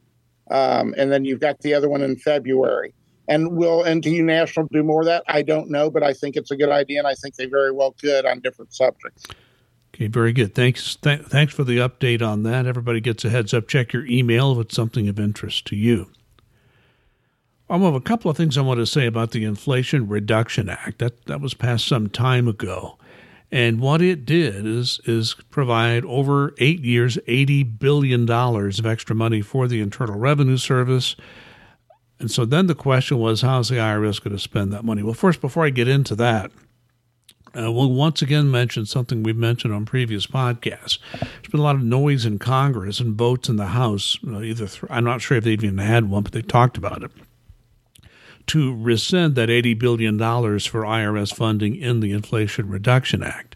um, 0.50 0.94
and 0.98 1.10
then 1.10 1.24
you've 1.24 1.40
got 1.40 1.60
the 1.60 1.72
other 1.72 1.88
one 1.88 2.02
in 2.02 2.16
February. 2.16 2.92
And 3.26 3.56
will 3.56 3.84
NTU 3.84 4.22
National 4.22 4.66
do 4.70 4.82
more 4.82 5.00
of 5.00 5.06
that? 5.06 5.24
I 5.28 5.40
don't 5.40 5.70
know, 5.70 5.90
but 5.90 6.02
I 6.02 6.12
think 6.12 6.36
it's 6.36 6.50
a 6.50 6.56
good 6.56 6.68
idea, 6.68 6.98
and 6.98 7.06
I 7.06 7.14
think 7.14 7.36
they 7.36 7.46
very 7.46 7.72
well 7.72 7.92
could 7.92 8.26
on 8.26 8.40
different 8.40 8.74
subjects. 8.74 9.24
Okay, 9.94 10.08
very 10.08 10.34
good. 10.34 10.54
Thanks. 10.54 10.96
Th- 10.96 11.22
thanks 11.22 11.54
for 11.54 11.64
the 11.64 11.78
update 11.78 12.20
on 12.20 12.42
that. 12.42 12.66
Everybody 12.66 13.00
gets 13.00 13.24
a 13.24 13.30
heads 13.30 13.54
up. 13.54 13.66
Check 13.66 13.94
your 13.94 14.04
email 14.06 14.52
if 14.52 14.66
it's 14.66 14.76
something 14.76 15.08
of 15.08 15.18
interest 15.18 15.66
to 15.68 15.76
you. 15.76 16.10
I 17.70 17.78
have 17.78 17.94
a 17.94 18.00
couple 18.00 18.28
of 18.28 18.36
things 18.36 18.58
I 18.58 18.62
want 18.62 18.80
to 18.80 18.86
say 18.86 19.06
about 19.06 19.30
the 19.30 19.44
Inflation 19.44 20.08
Reduction 20.08 20.68
Act. 20.68 20.98
That 20.98 21.26
that 21.26 21.40
was 21.40 21.54
passed 21.54 21.86
some 21.86 22.08
time 22.08 22.48
ago, 22.48 22.98
and 23.52 23.78
what 23.78 24.02
it 24.02 24.26
did 24.26 24.66
is 24.66 25.00
is 25.04 25.36
provide 25.50 26.04
over 26.04 26.52
eight 26.58 26.80
years, 26.80 27.16
eighty 27.28 27.62
billion 27.62 28.26
dollars 28.26 28.80
of 28.80 28.86
extra 28.86 29.14
money 29.14 29.40
for 29.40 29.68
the 29.68 29.80
Internal 29.80 30.18
Revenue 30.18 30.56
Service. 30.56 31.14
And 32.18 32.28
so 32.28 32.44
then 32.44 32.66
the 32.66 32.74
question 32.74 33.18
was, 33.18 33.42
how's 33.42 33.68
the 33.68 33.76
IRS 33.76 34.22
going 34.22 34.36
to 34.36 34.42
spend 34.42 34.72
that 34.72 34.84
money? 34.84 35.02
Well, 35.02 35.14
first, 35.14 35.40
before 35.40 35.64
I 35.64 35.70
get 35.70 35.88
into 35.88 36.14
that, 36.16 36.50
uh, 37.56 37.72
we'll 37.72 37.92
once 37.92 38.20
again 38.20 38.50
mention 38.50 38.84
something 38.84 39.22
we've 39.22 39.36
mentioned 39.36 39.72
on 39.72 39.86
previous 39.86 40.26
podcasts. 40.26 40.98
There's 41.18 41.48
been 41.50 41.60
a 41.60 41.62
lot 41.62 41.76
of 41.76 41.82
noise 41.82 42.26
in 42.26 42.38
Congress 42.38 43.00
and 43.00 43.14
votes 43.14 43.48
in 43.48 43.56
the 43.56 43.66
House. 43.66 44.18
Uh, 44.26 44.40
either 44.40 44.66
th- 44.66 44.84
I'm 44.90 45.04
not 45.04 45.22
sure 45.22 45.38
if 45.38 45.44
they 45.44 45.52
even 45.52 45.78
had 45.78 46.10
one, 46.10 46.24
but 46.24 46.32
they 46.32 46.42
talked 46.42 46.76
about 46.76 47.02
it 47.04 47.12
to 48.50 48.74
rescind 48.74 49.36
that 49.36 49.48
$80 49.48 49.78
billion 49.78 50.18
for 50.18 50.82
IRS 50.82 51.32
funding 51.32 51.76
in 51.76 52.00
the 52.00 52.10
Inflation 52.10 52.68
Reduction 52.68 53.22
Act. 53.22 53.54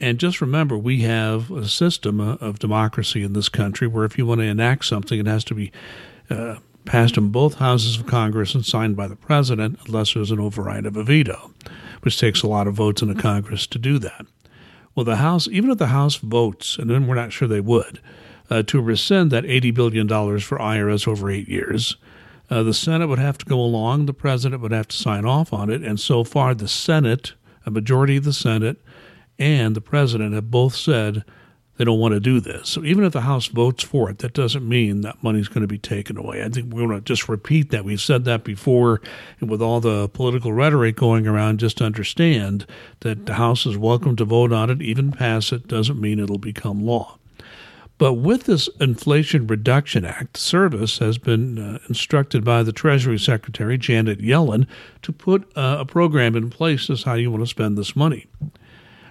And 0.00 0.18
just 0.18 0.40
remember, 0.40 0.76
we 0.76 1.02
have 1.02 1.48
a 1.52 1.68
system 1.68 2.18
of 2.18 2.58
democracy 2.58 3.22
in 3.22 3.34
this 3.34 3.48
country 3.48 3.86
where 3.86 4.04
if 4.04 4.18
you 4.18 4.26
want 4.26 4.40
to 4.40 4.46
enact 4.46 4.86
something, 4.86 5.20
it 5.20 5.26
has 5.26 5.44
to 5.44 5.54
be 5.54 5.70
uh, 6.28 6.56
passed 6.84 7.18
in 7.18 7.28
both 7.28 7.54
houses 7.54 8.00
of 8.00 8.08
Congress 8.08 8.52
and 8.52 8.66
signed 8.66 8.96
by 8.96 9.06
the 9.06 9.14
president, 9.14 9.78
unless 9.86 10.14
there's 10.14 10.32
an 10.32 10.40
override 10.40 10.86
of 10.86 10.96
a 10.96 11.04
veto, 11.04 11.52
which 12.00 12.18
takes 12.18 12.42
a 12.42 12.48
lot 12.48 12.66
of 12.66 12.74
votes 12.74 13.02
in 13.02 13.06
the 13.06 13.22
Congress 13.22 13.64
to 13.68 13.78
do 13.78 14.00
that. 14.00 14.26
Well, 14.96 15.04
the 15.04 15.16
House, 15.16 15.46
even 15.46 15.70
if 15.70 15.78
the 15.78 15.86
House 15.86 16.16
votes, 16.16 16.78
and 16.78 16.90
then 16.90 17.06
we're 17.06 17.14
not 17.14 17.32
sure 17.32 17.46
they 17.46 17.60
would, 17.60 18.00
uh, 18.50 18.64
to 18.64 18.80
rescind 18.80 19.30
that 19.30 19.44
$80 19.44 19.72
billion 19.72 20.08
for 20.08 20.58
IRS 20.58 21.06
over 21.06 21.30
eight 21.30 21.48
years, 21.48 21.96
uh, 22.50 22.62
the 22.62 22.74
Senate 22.74 23.06
would 23.06 23.18
have 23.18 23.38
to 23.38 23.46
go 23.46 23.60
along, 23.60 24.06
the 24.06 24.12
president 24.12 24.60
would 24.60 24.72
have 24.72 24.88
to 24.88 24.96
sign 24.96 25.24
off 25.24 25.52
on 25.52 25.70
it, 25.70 25.82
and 25.82 26.00
so 26.00 26.24
far 26.24 26.54
the 26.54 26.68
Senate, 26.68 27.34
a 27.64 27.70
majority 27.70 28.16
of 28.16 28.24
the 28.24 28.32
Senate, 28.32 28.78
and 29.38 29.74
the 29.74 29.80
president 29.80 30.34
have 30.34 30.50
both 30.50 30.74
said 30.74 31.24
they 31.76 31.84
don't 31.84 31.98
want 31.98 32.12
to 32.12 32.20
do 32.20 32.40
this. 32.40 32.68
So 32.68 32.84
even 32.84 33.04
if 33.04 33.14
the 33.14 33.22
House 33.22 33.46
votes 33.46 33.82
for 33.82 34.10
it, 34.10 34.18
that 34.18 34.34
doesn't 34.34 34.68
mean 34.68 35.00
that 35.00 35.22
money's 35.22 35.48
going 35.48 35.62
to 35.62 35.66
be 35.66 35.78
taken 35.78 36.18
away. 36.18 36.42
I 36.42 36.50
think 36.50 36.74
we're 36.74 36.86
going 36.86 36.98
to 36.98 37.00
just 37.00 37.26
repeat 37.26 37.70
that. 37.70 37.86
We've 37.86 37.98
said 37.98 38.26
that 38.26 38.44
before, 38.44 39.00
and 39.40 39.48
with 39.48 39.62
all 39.62 39.80
the 39.80 40.08
political 40.10 40.52
rhetoric 40.52 40.96
going 40.96 41.26
around, 41.26 41.58
just 41.58 41.80
understand 41.80 42.66
that 43.00 43.24
the 43.24 43.34
House 43.34 43.64
is 43.64 43.78
welcome 43.78 44.14
to 44.16 44.26
vote 44.26 44.52
on 44.52 44.68
it, 44.68 44.82
even 44.82 45.10
pass 45.10 45.52
it, 45.52 45.68
doesn't 45.68 45.98
mean 45.98 46.18
it'll 46.18 46.36
become 46.36 46.84
law. 46.84 47.16
But 48.00 48.14
with 48.14 48.44
this 48.44 48.66
Inflation 48.80 49.46
Reduction 49.46 50.06
Act, 50.06 50.32
the 50.32 50.40
Service 50.40 51.00
has 51.00 51.18
been 51.18 51.58
uh, 51.58 51.80
instructed 51.86 52.42
by 52.42 52.62
the 52.62 52.72
Treasury 52.72 53.18
Secretary, 53.18 53.76
Janet 53.76 54.20
Yellen, 54.20 54.66
to 55.02 55.12
put 55.12 55.54
uh, 55.54 55.76
a 55.80 55.84
program 55.84 56.34
in 56.34 56.48
place 56.48 56.88
as 56.88 57.02
how 57.02 57.12
you 57.12 57.30
want 57.30 57.42
to 57.42 57.46
spend 57.46 57.76
this 57.76 57.94
money. 57.94 58.26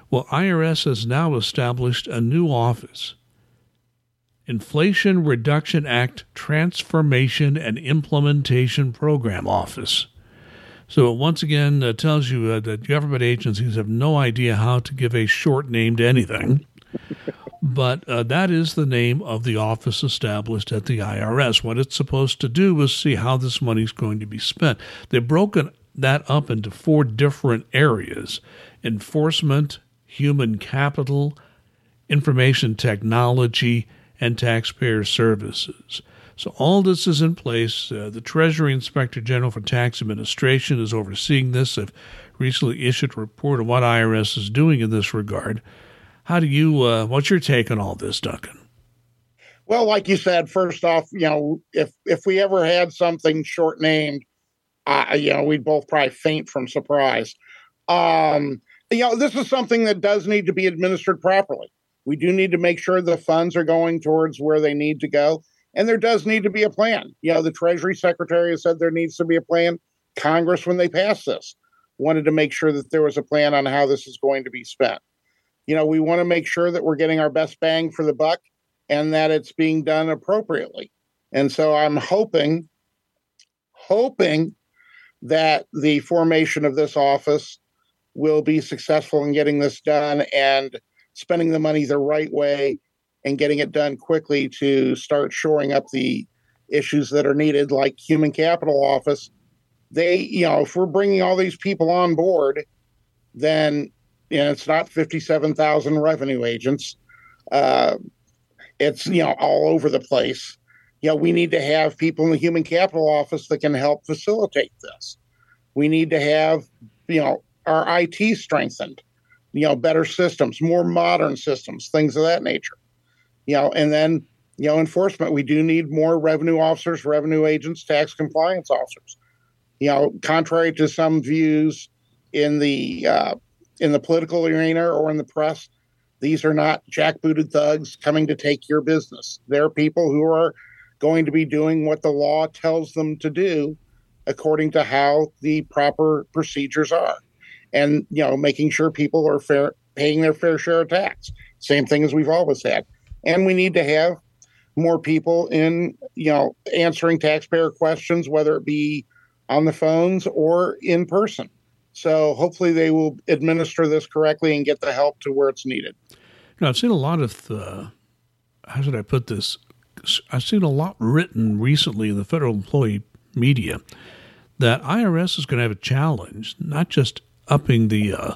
Well, 0.10 0.24
IRS 0.32 0.86
has 0.86 1.06
now 1.06 1.36
established 1.36 2.08
a 2.08 2.20
new 2.20 2.48
office 2.48 3.14
Inflation 4.48 5.24
Reduction 5.24 5.86
Act 5.86 6.26
Transformation 6.34 7.58
and 7.58 7.78
Implementation 7.78 8.92
Program 8.92 9.48
Office. 9.48 10.08
So, 10.88 11.12
once 11.12 11.44
again, 11.44 11.84
uh, 11.84 11.94
tells 11.94 12.32
you 12.32 12.54
uh, 12.54 12.60
that 12.62 12.88
government 12.88 13.22
agencies 13.22 13.76
have 13.76 13.88
no 13.88 14.18
idea 14.18 14.56
how 14.56 14.80
to 14.80 14.96
give 14.96 15.14
a 15.14 15.28
short 15.28 15.70
name 15.70 15.96
to 15.98 16.08
anything. 16.08 16.66
But 17.62 18.08
uh, 18.08 18.24
that 18.24 18.50
is 18.50 18.76
the 18.76 18.86
name 18.86 19.22
of 19.22 19.44
the 19.44 19.58
office 19.58 20.04
established 20.04 20.72
at 20.72 20.86
the 20.86 21.00
IRS. 21.00 21.64
What 21.64 21.78
it's 21.78 21.96
supposed 21.96 22.40
to 22.42 22.50
do 22.50 22.80
is 22.82 22.96
see 22.96 23.16
how 23.16 23.38
this 23.38 23.62
money 23.62 23.84
is 23.84 23.92
going 23.92 24.20
to 24.20 24.26
be 24.26 24.40
spent. 24.40 24.80
They've 25.10 25.28
broken 25.28 25.72
that 25.96 26.30
up 26.30 26.50
into 26.50 26.72
four 26.72 27.04
different 27.04 27.66
areas 27.74 28.40
enforcement, 28.84 29.80
human 30.06 30.58
capital, 30.58 31.38
information 32.08 32.76
technology, 32.76 33.88
and 34.22 34.38
taxpayer 34.38 35.04
services. 35.04 36.02
So 36.38 36.54
all 36.58 36.82
this 36.82 37.06
is 37.06 37.22
in 37.22 37.36
place. 37.36 37.92
Uh, 37.92 38.10
the 38.10 38.22
Treasury 38.22 38.74
Inspector 38.74 39.20
General 39.22 39.52
for 39.52 39.60
Tax 39.60 40.02
Administration 40.02 40.82
is 40.82 40.94
overseeing 40.94 41.52
this. 41.52 41.76
They've 41.76 41.92
recently 42.38 42.88
issued 42.88 43.18
a 43.18 43.20
report 43.20 43.60
on 43.60 43.68
what 43.68 43.84
IRS 43.84 44.38
is 44.38 44.50
doing 44.50 44.80
in 44.80 44.90
this 44.90 45.14
regard. 45.14 45.62
How 46.30 46.40
do 46.40 46.46
you? 46.46 46.84
Uh, 46.84 47.08
what's 47.08 47.32
your 47.32 47.40
take 47.40 47.72
on 47.72 47.80
all 47.80 47.96
this, 47.96 48.22
Duncan? 48.22 48.56
Well, 49.66 49.86
like 49.86 50.08
you 50.08 50.16
said, 50.16 50.48
first 50.48 50.86
off, 50.86 51.10
you 51.12 51.28
know, 51.28 51.60
if 51.74 51.92
if 52.06 52.22
we 52.24 52.40
ever 52.40 52.64
had 52.64 52.94
something 52.94 53.44
short 53.44 53.82
named, 53.82 54.22
uh, 54.86 55.18
you 55.18 55.34
know, 55.34 55.42
we'd 55.42 55.66
both 55.66 55.88
probably 55.88 56.12
faint 56.12 56.48
from 56.48 56.68
surprise. 56.68 57.34
Um, 57.88 58.62
you 58.92 59.00
know, 59.00 59.16
this 59.16 59.34
is 59.34 59.50
something 59.50 59.86
that 59.86 60.02
does 60.02 60.28
need 60.28 60.46
to 60.46 60.54
be 60.54 60.68
administered 60.68 61.20
properly. 61.20 61.74
We 62.06 62.16
do 62.16 62.32
need 62.32 62.52
to 62.52 62.60
make 62.60 62.78
sure 62.78 63.02
the 63.02 63.18
funds 63.18 63.56
are 63.56 63.64
going 63.64 64.00
towards 64.00 64.40
where 64.40 64.62
they 64.62 64.76
need 64.76 65.00
to 65.00 65.08
go. 65.08 65.42
And 65.74 65.90
there 65.90 65.98
does 65.98 66.28
need 66.28 66.44
to 66.44 66.52
be 66.52 66.62
a 66.62 66.70
plan. 66.70 67.16
You 67.24 67.34
know, 67.34 67.42
the 67.42 67.52
Treasury 67.52 67.96
Secretary 67.96 68.52
has 68.52 68.62
said 68.62 68.78
there 68.78 68.92
needs 68.92 69.16
to 69.16 69.26
be 69.26 69.36
a 69.36 69.42
plan. 69.42 69.80
Congress, 70.16 70.68
when 70.68 70.78
they 70.78 70.90
passed 70.90 71.26
this, 71.26 71.56
wanted 71.98 72.26
to 72.26 72.32
make 72.32 72.54
sure 72.54 72.72
that 72.72 72.92
there 72.92 73.02
was 73.02 73.18
a 73.18 73.24
plan 73.24 73.56
on 73.56 73.66
how 73.66 73.88
this 73.88 74.06
is 74.06 74.20
going 74.22 74.44
to 74.44 74.52
be 74.52 74.64
spent. 74.64 75.02
You 75.70 75.76
know, 75.76 75.86
we 75.86 76.00
want 76.00 76.18
to 76.18 76.26
make 76.26 76.48
sure 76.48 76.72
that 76.72 76.84
we're 76.84 76.96
getting 76.96 77.20
our 77.20 77.30
best 77.30 77.60
bang 77.60 77.92
for 77.92 78.04
the 78.04 78.12
buck 78.12 78.40
and 78.90 79.14
that 79.14 79.30
it's 79.30 79.52
being 79.52 79.84
done 79.84 80.10
appropriately. 80.10 80.92
And 81.32 81.52
so 81.52 81.76
I'm 81.76 81.96
hoping, 81.96 82.68
hoping 83.74 84.56
that 85.22 85.68
the 85.72 86.00
formation 86.00 86.66
of 86.66 86.76
this 86.76 86.98
office 86.98 87.60
will 88.16 88.42
be 88.42 88.62
successful 88.62 89.24
in 89.24 89.32
getting 89.32 89.60
this 89.60 89.80
done 89.80 90.24
and 90.34 90.80
spending 91.14 91.52
the 91.52 91.60
money 91.60 91.86
the 91.86 92.00
right 92.00 92.34
way 92.34 92.80
and 93.24 93.38
getting 93.38 93.60
it 93.60 93.72
done 93.72 93.96
quickly 93.96 94.50
to 94.58 94.96
start 94.96 95.32
shoring 95.32 95.72
up 95.72 95.86
the 95.94 96.26
issues 96.70 97.12
that 97.12 97.28
are 97.28 97.36
needed, 97.36 97.72
like 97.72 97.96
human 98.00 98.32
capital 98.32 98.84
office. 98.84 99.30
They, 99.92 100.16
you 100.16 100.48
know, 100.48 100.62
if 100.62 100.76
we're 100.76 100.88
bringing 100.88 101.22
all 101.22 101.36
these 101.36 101.58
people 101.58 101.92
on 101.92 102.16
board, 102.16 102.66
then 103.36 103.92
you 104.30 104.38
know 104.38 104.52
it's 104.52 104.68
not 104.68 104.90
fifty-seven 104.90 105.56
thousand 105.56 106.00
revenue 106.00 106.46
agents. 106.46 106.98
Uh, 107.52 107.98
it's 108.80 109.06
you 109.08 109.24
know 109.24 109.36
all 109.40 109.70
over 109.70 109.90
the 109.90 110.00
place. 110.00 110.58
You 111.02 111.10
know, 111.10 111.16
we 111.16 111.32
need 111.32 111.52
to 111.52 111.62
have 111.62 111.98
people 111.98 112.26
in 112.26 112.32
the 112.32 112.38
human 112.38 112.64
capital 112.64 113.10
office 113.10 113.48
that 113.48 113.60
can 113.60 113.74
help 113.74 114.06
facilitate 114.06 114.74
this. 114.82 115.18
We 115.74 115.88
need 115.88 116.10
to 116.10 116.20
have 116.20 116.64
you 117.08 117.22
know 117.22 117.44
our 117.66 118.00
IT 118.00 118.38
strengthened, 118.38 119.02
you 119.54 119.68
know, 119.68 119.76
better 119.76 120.06
systems, 120.06 120.62
more 120.62 120.84
modern 120.84 121.38
systems, 121.38 121.90
things 121.90 122.16
of 122.16 122.24
that 122.24 122.44
nature. 122.44 122.78
You 123.46 123.56
know, 123.56 123.72
and 123.72 123.92
then, 123.92 124.26
you 124.58 124.68
know, 124.68 124.80
enforcement, 124.80 125.34
we 125.34 125.44
do 125.44 125.64
need 125.64 125.92
more 125.92 126.20
revenue 126.20 126.60
officers, 126.60 127.06
revenue 127.06 127.46
agents, 127.46 127.84
tax 127.84 128.14
compliance 128.14 128.70
officers. 128.70 129.18
You 129.80 129.90
know, 129.90 130.14
contrary 130.22 130.74
to 130.74 130.88
some 130.88 131.22
views 131.22 131.90
in 132.34 132.60
the 132.60 133.08
uh, 133.08 133.36
in 133.80 133.92
the 133.92 134.00
political 134.00 134.46
arena 134.46 134.90
or 134.90 135.10
in 135.10 135.18
the 135.18 135.24
press, 135.24 135.70
these 136.20 136.44
are 136.44 136.54
not 136.54 136.84
jackbooted 136.92 137.52
thugs 137.52 137.96
coming 137.96 138.28
to 138.28 138.36
take 138.36 138.68
your 138.68 138.82
business. 138.82 139.40
They're 139.48 139.70
people 139.70 140.12
who 140.12 140.24
are 140.24 140.54
going 141.00 141.26
to 141.26 141.32
be 141.32 141.46
doing 141.46 141.86
what 141.86 142.02
the 142.02 142.12
law 142.12 142.48
tells 142.48 142.92
them 142.94 143.18
to 143.20 143.30
do 143.30 143.78
according 144.28 144.72
to 144.72 144.84
how 144.84 145.32
the 145.42 145.62
proper 145.64 146.28
procedures 146.34 146.92
are. 146.92 147.18
And 147.72 148.06
you 148.10 148.24
know 148.24 148.36
making 148.36 148.72
sure 148.72 148.92
people 148.92 149.30
are 149.30 149.40
fair 149.40 149.74
paying 149.96 150.22
their 150.22 150.34
fair 150.34 150.58
share 150.58 150.82
of 150.82 150.90
tax. 150.90 151.32
Same 151.60 151.86
thing 151.86 152.04
as 152.04 152.14
we've 152.14 152.30
always 152.30 152.64
had. 152.64 152.86
And 153.26 153.46
we 153.46 153.54
need 153.54 153.74
to 153.76 153.84
have 153.84 154.18
more 154.76 155.00
people 155.00 155.48
in 155.48 155.96
you 156.16 156.32
know 156.32 156.56
answering 156.76 157.20
taxpayer 157.20 157.70
questions 157.70 158.28
whether 158.28 158.56
it 158.56 158.66
be 158.66 159.06
on 159.50 159.66
the 159.66 159.74
phones 159.74 160.28
or 160.28 160.78
in 160.82 161.06
person 161.06 161.50
so 162.00 162.34
hopefully 162.34 162.72
they 162.72 162.92
will 162.92 163.18
administer 163.28 163.88
this 163.88 164.08
correctly 164.08 164.56
and 164.56 164.66
get 164.66 164.80
the 164.82 164.92
help 164.92 165.20
to 165.20 165.32
where 165.32 165.50
it's 165.50 165.66
needed 165.66 165.96
now 166.60 166.70
i've 166.70 166.78
seen 166.78 166.92
a 166.92 166.96
lot 166.96 167.20
of 167.20 167.50
uh, 167.52 167.88
how 168.68 168.82
should 168.82 168.96
i 168.96 169.02
put 169.02 169.28
this 169.28 169.58
i've 170.32 170.44
seen 170.44 170.64
a 170.64 170.70
lot 170.70 170.96
written 171.00 171.60
recently 171.60 172.10
in 172.10 172.18
the 172.18 172.26
federal 172.26 172.54
employee 172.54 173.02
media 173.36 173.80
that 174.58 174.82
irs 174.84 175.38
is 175.38 175.46
going 175.46 175.58
to 175.58 175.64
have 175.64 175.72
a 175.72 175.76
challenge 175.76 176.56
not 176.60 176.90
just 176.90 177.22
upping 177.48 177.88
the 177.88 178.14
uh, 178.14 178.36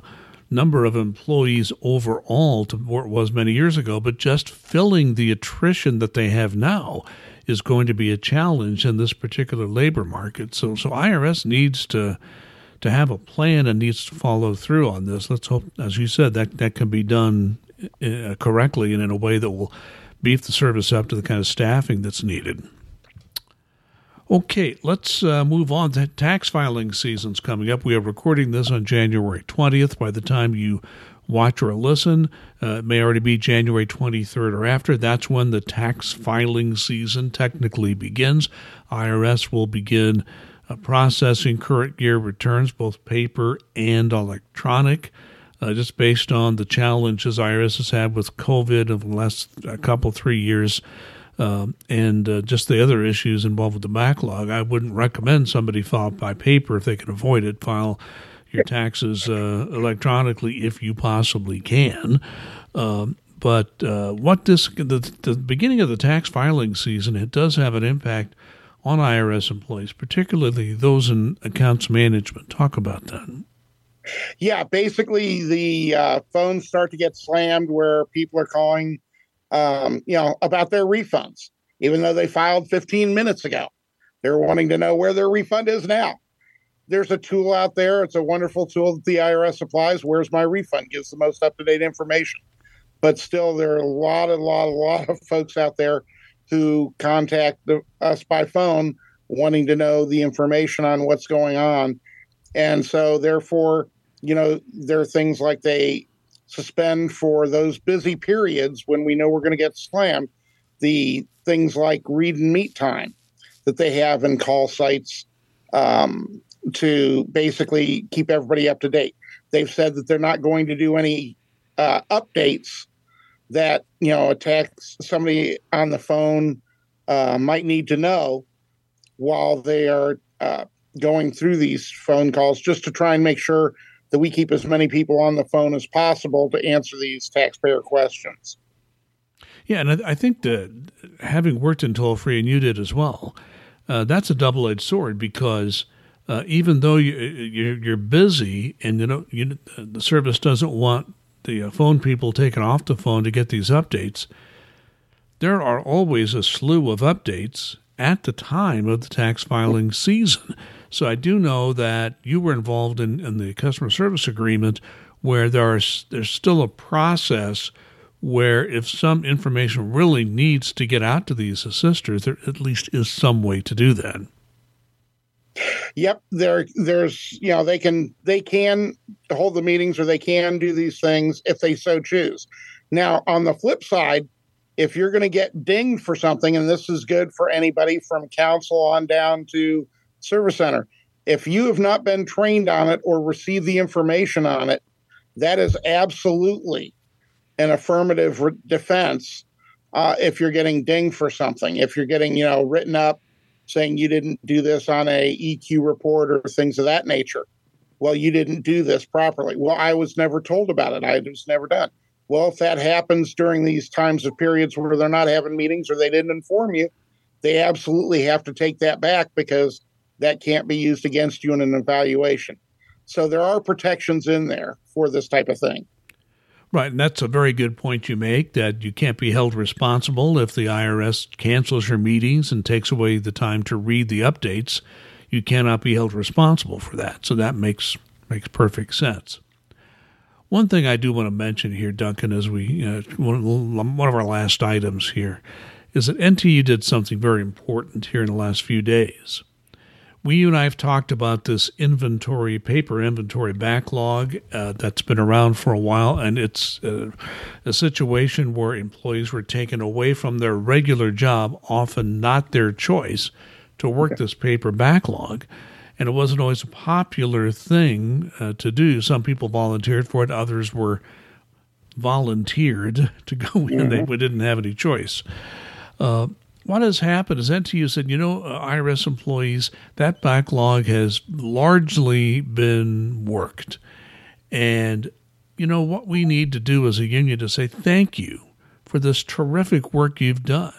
number 0.54 0.86
of 0.86 0.96
employees 0.96 1.74
overall 1.82 2.64
to 2.66 2.78
what 2.78 3.06
it 3.06 3.10
was 3.10 3.32
many 3.32 3.52
years 3.52 3.76
ago, 3.76 4.00
but 4.00 4.18
just 4.18 4.50
filling 4.50 5.16
the 5.16 5.32
attrition 5.32 6.00
that 6.00 6.14
they 6.14 6.30
have 6.30 6.56
now 6.56 7.04
is 7.48 7.62
going 7.62 7.88
to 7.88 7.94
be 7.94 8.12
a 8.12 8.18
challenge 8.18 8.86
in 8.86 8.98
this 8.98 9.14
particular 9.14 9.66
labor 9.66 10.06
market. 10.06 10.54
So, 10.56 10.76
so 10.76 10.92
IRS 10.92 11.46
needs 11.46 11.86
to 11.88 12.18
to 12.84 12.92
have 12.92 13.10
a 13.10 13.18
plan 13.18 13.66
and 13.66 13.80
needs 13.80 14.06
to 14.06 14.14
follow 14.14 14.54
through 14.54 14.90
on 14.90 15.06
this. 15.06 15.30
Let's 15.30 15.48
hope, 15.48 15.64
as 15.80 15.98
you 15.98 16.06
said, 16.06 16.34
that 16.34 16.58
that 16.58 16.76
can 16.76 16.90
be 16.90 17.02
done 17.02 17.58
uh, 18.02 18.36
correctly 18.40 18.94
and 18.94 19.02
in 19.02 19.10
a 19.10 19.16
way 19.16 19.38
that 19.38 19.52
will 19.52 19.72
beef 20.22 20.42
the 20.42 20.52
service 20.52 20.92
up 20.92 21.08
to 21.08 21.16
the 21.16 21.22
kind 21.22 21.40
of 21.40 21.48
staffing 21.48 22.02
that's 22.02 22.24
needed. 22.24 22.68
Okay, 24.30 24.76
let's 24.84 25.24
uh, 25.24 25.46
move 25.46 25.72
on. 25.72 25.92
The 25.92 26.08
tax 26.08 26.50
filing 26.50 26.92
season's 26.92 27.40
coming 27.40 27.72
up. 27.72 27.86
We 27.86 27.96
are 27.96 28.02
recording 28.02 28.52
this 28.52 28.70
on 28.70 28.84
January 28.84 29.44
20th. 29.44 29.98
By 29.98 30.12
the 30.12 30.22
time 30.22 30.54
you 30.54 30.82
watch 31.26 31.62
or 31.62 31.74
listen, 31.76 32.30
uh, 32.62 32.80
it 32.80 32.86
may 32.86 33.02
already 33.02 33.22
be 33.22 33.38
January 33.38 33.86
23rd 33.86 34.54
or 34.54 34.66
after. 34.66 34.98
That's 34.98 35.30
when 35.30 35.52
the 35.52 35.62
tax 35.62 36.12
filing 36.12 36.76
season 36.76 37.32
technically 37.32 37.94
begins. 37.94 38.50
IRS 38.92 39.54
will 39.54 39.68
begin 39.68 40.26
uh, 40.74 40.76
processing 40.78 41.58
current 41.58 42.00
year 42.00 42.18
returns, 42.18 42.72
both 42.72 43.04
paper 43.06 43.58
and 43.76 44.12
electronic. 44.12 45.12
Uh, 45.62 45.74
just 45.74 45.96
based 45.96 46.30
on 46.32 46.58
the 46.58 46.66
challenges 46.66 47.38
IRS 47.40 47.78
has 47.78 47.92
had 47.92 48.16
with 48.16 48.36
COVID 48.36 48.90
of 48.90 49.02
the 49.02 49.16
last 49.16 49.50
couple 49.82 50.12
three 50.12 50.40
years, 50.40 50.82
um, 51.40 51.74
and 51.88 52.28
uh, 52.28 52.42
just 52.42 52.68
the 52.68 52.84
other 52.84 53.04
issues 53.06 53.46
involved 53.46 53.76
with 53.76 53.82
the 53.82 53.88
backlog, 53.88 54.50
I 54.50 54.62
wouldn't 54.62 54.94
recommend 54.94 55.48
somebody 55.48 55.82
file 55.82 56.12
by 56.12 56.34
paper 56.34 56.76
if 56.76 56.84
they 56.84 56.98
can 56.98 57.10
avoid 57.10 57.46
it. 57.46 57.64
File 57.64 57.98
your 58.52 58.64
taxes 58.64 59.28
uh, 59.28 59.68
electronically 59.72 60.66
if 60.66 60.84
you 60.84 60.94
possibly 60.94 61.60
can. 61.60 62.22
Um, 62.76 63.18
but 63.40 63.84
uh, 63.84 64.14
what 64.14 64.46
this 64.46 64.70
the, 64.70 65.12
the 65.22 65.36
beginning 65.36 65.82
of 65.82 65.90
the 65.90 65.98
tax 65.98 66.30
filing 66.30 66.76
season, 66.76 67.16
it 67.16 67.32
does 67.32 67.56
have 67.56 67.74
an 67.74 67.84
impact 67.84 68.36
on 68.84 69.00
IRS 69.00 69.50
employees, 69.52 69.94
particularly 69.94 70.74
those 70.74 71.10
in 71.10 71.38
accounts 71.42 71.90
management. 71.90 72.50
Talk 72.50 72.78
about 72.78 73.08
that. 73.08 73.44
Yeah, 74.40 74.64
basically 74.64 75.46
the 75.46 75.96
uh, 75.96 76.20
phones 76.32 76.68
start 76.68 76.92
to 76.92 76.98
get 76.98 77.16
slammed 77.16 77.70
where 77.70 78.06
people 78.08 78.40
are 78.40 78.46
calling, 78.46 79.00
um, 79.52 80.02
you 80.06 80.16
know, 80.16 80.36
about 80.42 80.70
their 80.72 80.86
refunds, 80.86 81.50
even 81.80 82.02
though 82.02 82.14
they 82.14 82.28
filed 82.28 82.70
15 82.70 83.14
minutes 83.14 83.46
ago. 83.46 83.70
They're 84.22 84.38
wanting 84.38 84.70
to 84.70 84.78
know 84.78 84.96
where 84.96 85.14
their 85.14 85.30
refund 85.30 85.70
is 85.70 85.88
now. 85.88 86.20
There's 86.90 87.12
a 87.12 87.18
tool 87.18 87.54
out 87.54 87.76
there. 87.76 88.04
It's 88.04 88.16
a 88.16 88.24
wonderful 88.24 88.66
tool 88.66 88.96
that 88.96 89.06
the 89.06 89.16
IRS 89.18 89.62
applies. 89.62 90.04
Where's 90.04 90.32
my 90.32 90.42
refund? 90.42 90.90
Gives 90.90 91.10
the 91.10 91.18
most 91.18 91.42
up 91.42 91.58
to 91.58 91.64
date 91.64 91.82
information 91.82 92.42
but 93.04 93.20
still 93.20 93.54
there 93.54 93.74
are 93.74 93.80
a 93.80 93.86
lot, 93.86 94.30
a 94.30 94.36
lot, 94.38 94.70
a 94.70 94.72
lot 94.72 95.10
of 95.10 95.20
folks 95.28 95.58
out 95.58 95.76
there 95.76 96.04
who 96.54 96.94
contact 97.00 97.58
the, 97.66 97.82
us 98.00 98.24
by 98.24 98.46
phone 98.46 98.96
wanting 99.28 99.66
to 99.66 99.76
know 99.76 100.06
the 100.06 100.22
information 100.22 100.86
on 100.86 101.06
what's 101.06 101.26
going 101.26 101.58
on. 101.58 102.00
And 102.54 102.86
so, 102.86 103.18
therefore, 103.18 103.88
you 104.22 104.36
know, 104.36 104.62
there 104.72 105.00
are 105.00 105.06
things 105.06 105.42
like 105.42 105.62
they 105.62 106.08
suspend 106.46 107.12
for 107.12 107.50
those 107.50 107.80
busy 107.80 108.16
periods 108.16 108.84
when 108.86 109.04
we 109.04 109.16
know 109.16 109.28
we're 109.30 109.40
going 109.40 109.50
to 109.50 109.58
get 109.58 109.76
slammed, 109.76 110.30
the 110.80 111.26
things 111.44 111.76
like 111.76 112.04
read 112.08 112.36
and 112.36 112.54
meet 112.54 112.76
time 112.76 113.16
that 113.66 113.78
they 113.78 113.92
have 113.94 114.24
in 114.24 114.38
call 114.38 114.68
sites 114.68 115.26
um, 115.74 116.40
to 116.74 117.24
basically 117.32 118.06
keep 118.12 118.30
everybody 118.30 118.70
up 118.70 118.80
to 118.82 118.90
date. 118.90 119.16
They've 119.50 119.70
said 119.70 119.96
that 119.96 120.08
they're 120.08 120.20
not 120.20 120.44
going 120.44 120.68
to 120.68 120.76
do 120.76 120.98
any 120.98 121.36
uh, 121.80 122.02
updates 122.12 122.86
that 123.50 123.86
you 124.00 124.10
know 124.10 124.32
a 124.32 124.36
tax 124.36 124.98
somebody 125.02 125.58
on 125.72 125.90
the 125.90 126.00
phone 126.00 126.62
uh, 127.08 127.38
might 127.40 127.66
need 127.66 127.88
to 127.88 127.98
know 127.98 128.46
while 129.18 129.62
they 129.62 129.88
are 129.88 130.20
uh, 130.40 130.66
going 131.00 131.32
through 131.32 131.58
these 131.58 131.90
phone 131.90 132.32
calls, 132.32 132.60
just 132.60 132.84
to 132.84 132.92
try 132.92 133.16
and 133.16 133.24
make 133.24 133.38
sure 133.38 133.74
that 134.12 134.20
we 134.20 134.30
keep 134.30 134.52
as 134.52 134.66
many 134.66 134.88
people 134.88 135.20
on 135.20 135.36
the 135.36 135.46
phone 135.46 135.74
as 135.74 135.88
possible 135.88 136.50
to 136.50 136.64
answer 136.66 136.96
these 137.00 137.30
taxpayer 137.30 137.82
questions. 137.82 138.58
Yeah, 139.66 139.80
and 139.80 140.04
I 140.04 140.14
think 140.14 140.42
that 140.44 140.72
having 141.22 141.60
worked 141.60 141.84
in 141.84 141.94
toll 141.94 142.16
free, 142.16 142.40
and 142.40 142.48
you 142.48 142.60
did 142.60 142.78
as 142.78 142.94
well, 142.94 143.36
uh, 143.88 144.04
that's 144.04 144.30
a 144.30 144.36
double 144.36 144.68
edged 144.68 144.82
sword 144.82 145.18
because. 145.18 145.86
Uh, 146.26 146.42
even 146.48 146.80
though 146.80 146.96
you, 146.96 147.12
you're, 147.12 147.78
you're 147.84 147.98
busy 147.98 148.78
and 148.82 149.02
you 149.02 149.06
know 149.06 149.26
you, 149.30 149.58
the 149.78 150.00
service 150.00 150.40
doesn't 150.40 150.72
want 150.72 151.14
the 151.44 151.64
uh, 151.64 151.72
phone 151.72 152.00
people 152.00 152.32
taken 152.32 152.64
off 152.64 152.86
the 152.86 152.96
phone 152.96 153.24
to 153.24 153.32
get 153.32 153.50
these 153.50 153.70
updates, 153.70 154.28
there 155.40 155.62
are 155.62 155.82
always 155.82 156.34
a 156.34 156.44
slew 156.44 156.90
of 156.90 157.02
updates 157.02 157.76
at 158.00 158.24
the 158.24 158.32
time 158.32 158.88
of 158.88 159.02
the 159.02 159.10
tax 159.10 159.44
filing 159.44 159.92
season. 159.92 160.56
So 160.90 161.08
I 161.08 161.16
do 161.16 161.40
know 161.40 161.74
that 161.74 162.16
you 162.24 162.40
were 162.40 162.54
involved 162.54 163.00
in, 163.00 163.20
in 163.20 163.38
the 163.38 163.54
customer 163.56 163.90
service 163.90 164.28
agreement 164.28 164.80
where 165.22 165.50
there 165.50 165.76
are, 165.76 165.80
there's 166.10 166.30
still 166.30 166.62
a 166.62 166.68
process 166.68 167.72
where 168.22 168.66
if 168.66 168.88
some 168.88 169.26
information 169.26 169.92
really 169.92 170.24
needs 170.24 170.72
to 170.74 170.86
get 170.86 171.02
out 171.02 171.28
to 171.28 171.34
these 171.34 171.66
assisters, 171.66 172.24
there 172.26 172.38
at 172.48 172.62
least 172.62 172.90
is 172.94 173.10
some 173.10 173.44
way 173.44 173.60
to 173.62 173.76
do 173.76 173.94
that. 173.94 174.22
Yep, 175.96 176.22
there 176.32 176.66
there's 176.76 177.38
you 177.42 177.50
know 177.50 177.64
they 177.64 177.78
can 177.78 178.14
they 178.24 178.42
can 178.42 178.94
hold 179.32 179.54
the 179.54 179.62
meetings 179.62 180.00
or 180.00 180.06
they 180.06 180.18
can 180.18 180.58
do 180.58 180.74
these 180.74 181.00
things 181.00 181.42
if 181.46 181.60
they 181.60 181.76
so 181.76 182.00
choose. 182.00 182.48
Now, 182.92 183.24
on 183.28 183.44
the 183.44 183.54
flip 183.54 183.84
side, 183.84 184.28
if 184.78 184.96
you're 184.96 185.12
going 185.12 185.22
to 185.22 185.30
get 185.30 185.64
dinged 185.64 186.04
for 186.04 186.16
something 186.16 186.56
and 186.56 186.70
this 186.70 186.90
is 186.90 187.06
good 187.06 187.32
for 187.34 187.50
anybody 187.50 188.00
from 188.08 188.28
council 188.30 188.84
on 188.84 189.06
down 189.06 189.46
to 189.52 189.88
service 190.20 190.56
center, 190.56 190.88
if 191.26 191.48
you 191.48 191.68
have 191.68 191.80
not 191.80 192.04
been 192.04 192.26
trained 192.26 192.70
on 192.70 192.90
it 192.90 193.02
or 193.04 193.22
received 193.22 193.66
the 193.66 193.78
information 193.78 194.46
on 194.46 194.70
it, 194.70 194.82
that 195.38 195.60
is 195.60 195.78
absolutely 195.86 196.94
an 197.58 197.72
affirmative 197.72 198.42
re- 198.42 198.54
defense 198.68 199.46
uh, 199.94 200.16
if 200.20 200.40
you're 200.40 200.52
getting 200.52 200.84
dinged 200.84 201.16
for 201.16 201.30
something. 201.30 201.78
If 201.78 201.96
you're 201.96 202.06
getting, 202.06 202.36
you 202.36 202.46
know, 202.46 202.64
written 202.64 202.96
up 202.96 203.22
saying 203.66 203.98
you 203.98 204.08
didn't 204.08 204.46
do 204.46 204.62
this 204.62 204.90
on 204.90 205.08
a 205.08 205.38
EQ 205.38 205.86
report 205.86 206.32
or 206.32 206.42
things 206.42 206.78
of 206.80 206.86
that 206.86 207.08
nature. 207.08 207.46
Well, 208.00 208.16
you 208.16 208.32
didn't 208.32 208.62
do 208.62 208.84
this 208.84 209.06
properly. 209.06 209.56
Well, 209.56 209.76
I 209.76 209.94
was 209.94 210.18
never 210.18 210.42
told 210.42 210.70
about 210.70 210.94
it. 210.94 211.04
I 211.04 211.20
was 211.20 211.46
never 211.48 211.68
done. 211.68 211.90
Well, 212.28 212.48
if 212.48 212.58
that 212.58 212.78
happens 212.78 213.34
during 213.34 213.64
these 213.64 213.90
times 213.90 214.26
of 214.26 214.38
periods 214.38 214.78
where 214.78 214.96
they're 214.98 215.10
not 215.10 215.28
having 215.28 215.56
meetings 215.56 215.90
or 215.90 215.96
they 215.96 216.10
didn't 216.10 216.32
inform 216.32 216.76
you, 216.76 216.90
they 217.42 217.60
absolutely 217.60 218.24
have 218.24 218.44
to 218.46 218.54
take 218.54 218.80
that 218.80 219.02
back 219.02 219.30
because 219.36 219.82
that 220.20 220.42
can't 220.42 220.68
be 220.68 220.78
used 220.78 221.06
against 221.06 221.44
you 221.44 221.54
in 221.54 221.62
an 221.62 221.74
evaluation. 221.74 222.58
So 223.06 223.28
there 223.28 223.42
are 223.42 223.60
protections 223.60 224.28
in 224.28 224.48
there 224.48 224.78
for 224.94 225.10
this 225.10 225.28
type 225.28 225.50
of 225.50 225.60
thing. 225.60 225.86
Right, 226.74 226.90
and 226.90 227.00
that's 227.00 227.22
a 227.22 227.28
very 227.28 227.54
good 227.54 227.78
point 227.78 228.10
you 228.10 228.16
make 228.16 228.54
that 228.54 228.84
you 228.84 228.92
can't 228.92 229.20
be 229.20 229.32
held 229.32 229.54
responsible 229.54 230.40
if 230.40 230.56
the 230.56 230.66
IRS 230.66 231.28
cancels 231.38 231.88
your 231.88 232.00
meetings 232.00 232.52
and 232.52 232.66
takes 232.66 232.92
away 232.92 233.20
the 233.20 233.32
time 233.32 233.62
to 233.64 233.76
read 233.76 234.10
the 234.10 234.22
updates. 234.22 234.82
You 235.30 235.44
cannot 235.44 235.82
be 235.82 235.94
held 235.94 236.14
responsible 236.14 236.80
for 236.80 236.96
that. 236.96 237.28
So 237.28 237.36
that 237.36 237.54
makes 237.54 237.96
makes 238.28 238.48
perfect 238.48 238.96
sense. 238.96 239.40
One 240.50 240.68
thing 240.68 240.88
I 240.88 240.98
do 240.98 241.14
want 241.14 241.28
to 241.28 241.32
mention 241.32 241.74
here, 241.74 241.92
Duncan, 241.92 242.34
as 242.34 242.50
we 242.50 242.82
one 243.18 244.08
of 244.08 244.16
our 244.16 244.26
last 244.26 244.64
items 244.64 245.12
here, 245.12 245.44
is 245.94 246.08
that 246.08 246.18
NTU 246.18 246.66
did 246.66 246.84
something 246.84 247.20
very 247.20 247.44
important 247.44 248.08
here 248.08 248.22
in 248.22 248.28
the 248.28 248.34
last 248.34 248.64
few 248.64 248.82
days 248.82 249.44
we 250.24 250.38
you 250.38 250.48
and 250.48 250.58
I 250.58 250.64
have 250.64 250.78
talked 250.78 251.12
about 251.12 251.44
this 251.44 251.70
inventory 251.78 252.58
paper 252.58 253.04
inventory 253.04 253.52
backlog 253.52 254.38
uh, 254.54 254.72
that's 254.74 255.02
been 255.02 255.20
around 255.20 255.56
for 255.56 255.74
a 255.74 255.80
while, 255.80 256.18
and 256.18 256.40
it's 256.40 256.82
uh, 256.84 257.12
a 257.66 257.74
situation 257.74 258.54
where 258.54 258.74
employees 258.74 259.34
were 259.34 259.42
taken 259.42 259.82
away 259.82 260.14
from 260.14 260.38
their 260.38 260.56
regular 260.56 261.12
job, 261.12 261.60
often 261.68 262.22
not 262.22 262.52
their 262.52 262.72
choice, 262.72 263.32
to 263.80 263.90
work 263.90 264.18
this 264.18 264.34
paper 264.34 264.72
backlog. 264.72 265.46
And 266.00 266.08
it 266.08 266.14
wasn't 266.14 266.40
always 266.40 266.64
a 266.64 266.68
popular 266.68 267.52
thing 267.52 268.32
uh, 268.40 268.54
to 268.54 268.72
do. 268.72 269.02
Some 269.02 269.24
people 269.24 269.50
volunteered 269.50 270.08
for 270.08 270.24
it, 270.24 270.32
others 270.32 270.74
were 270.74 271.02
volunteered 271.98 273.12
to 273.26 273.36
go 273.36 273.68
in. 273.68 273.90
Mm-hmm. 273.90 274.10
They 274.10 274.18
didn't 274.18 274.40
have 274.40 274.58
any 274.58 274.74
choice. 274.74 275.22
Uh, 276.00 276.28
what 276.66 276.82
has 276.82 277.00
happened 277.00 277.40
is 277.40 277.50
that 277.50 277.74
you 277.74 277.88
said, 277.88 278.10
you 278.10 278.18
know, 278.18 278.44
uh, 278.44 278.66
IRS 278.66 279.06
employees, 279.06 279.70
that 279.98 280.22
backlog 280.22 280.86
has 280.86 281.22
largely 281.30 282.42
been 282.42 283.26
worked. 283.26 283.80
And, 284.52 285.12
you 285.58 285.68
know, 285.68 285.82
what 285.82 286.08
we 286.08 286.26
need 286.26 286.52
to 286.54 286.60
do 286.60 286.88
as 286.88 287.00
a 287.00 287.06
union 287.06 287.40
to 287.40 287.50
say 287.50 287.68
thank 287.68 288.18
you 288.18 288.42
for 288.86 289.00
this 289.00 289.24
terrific 289.24 289.94
work 289.94 290.22
you've 290.22 290.44
done. 290.44 290.74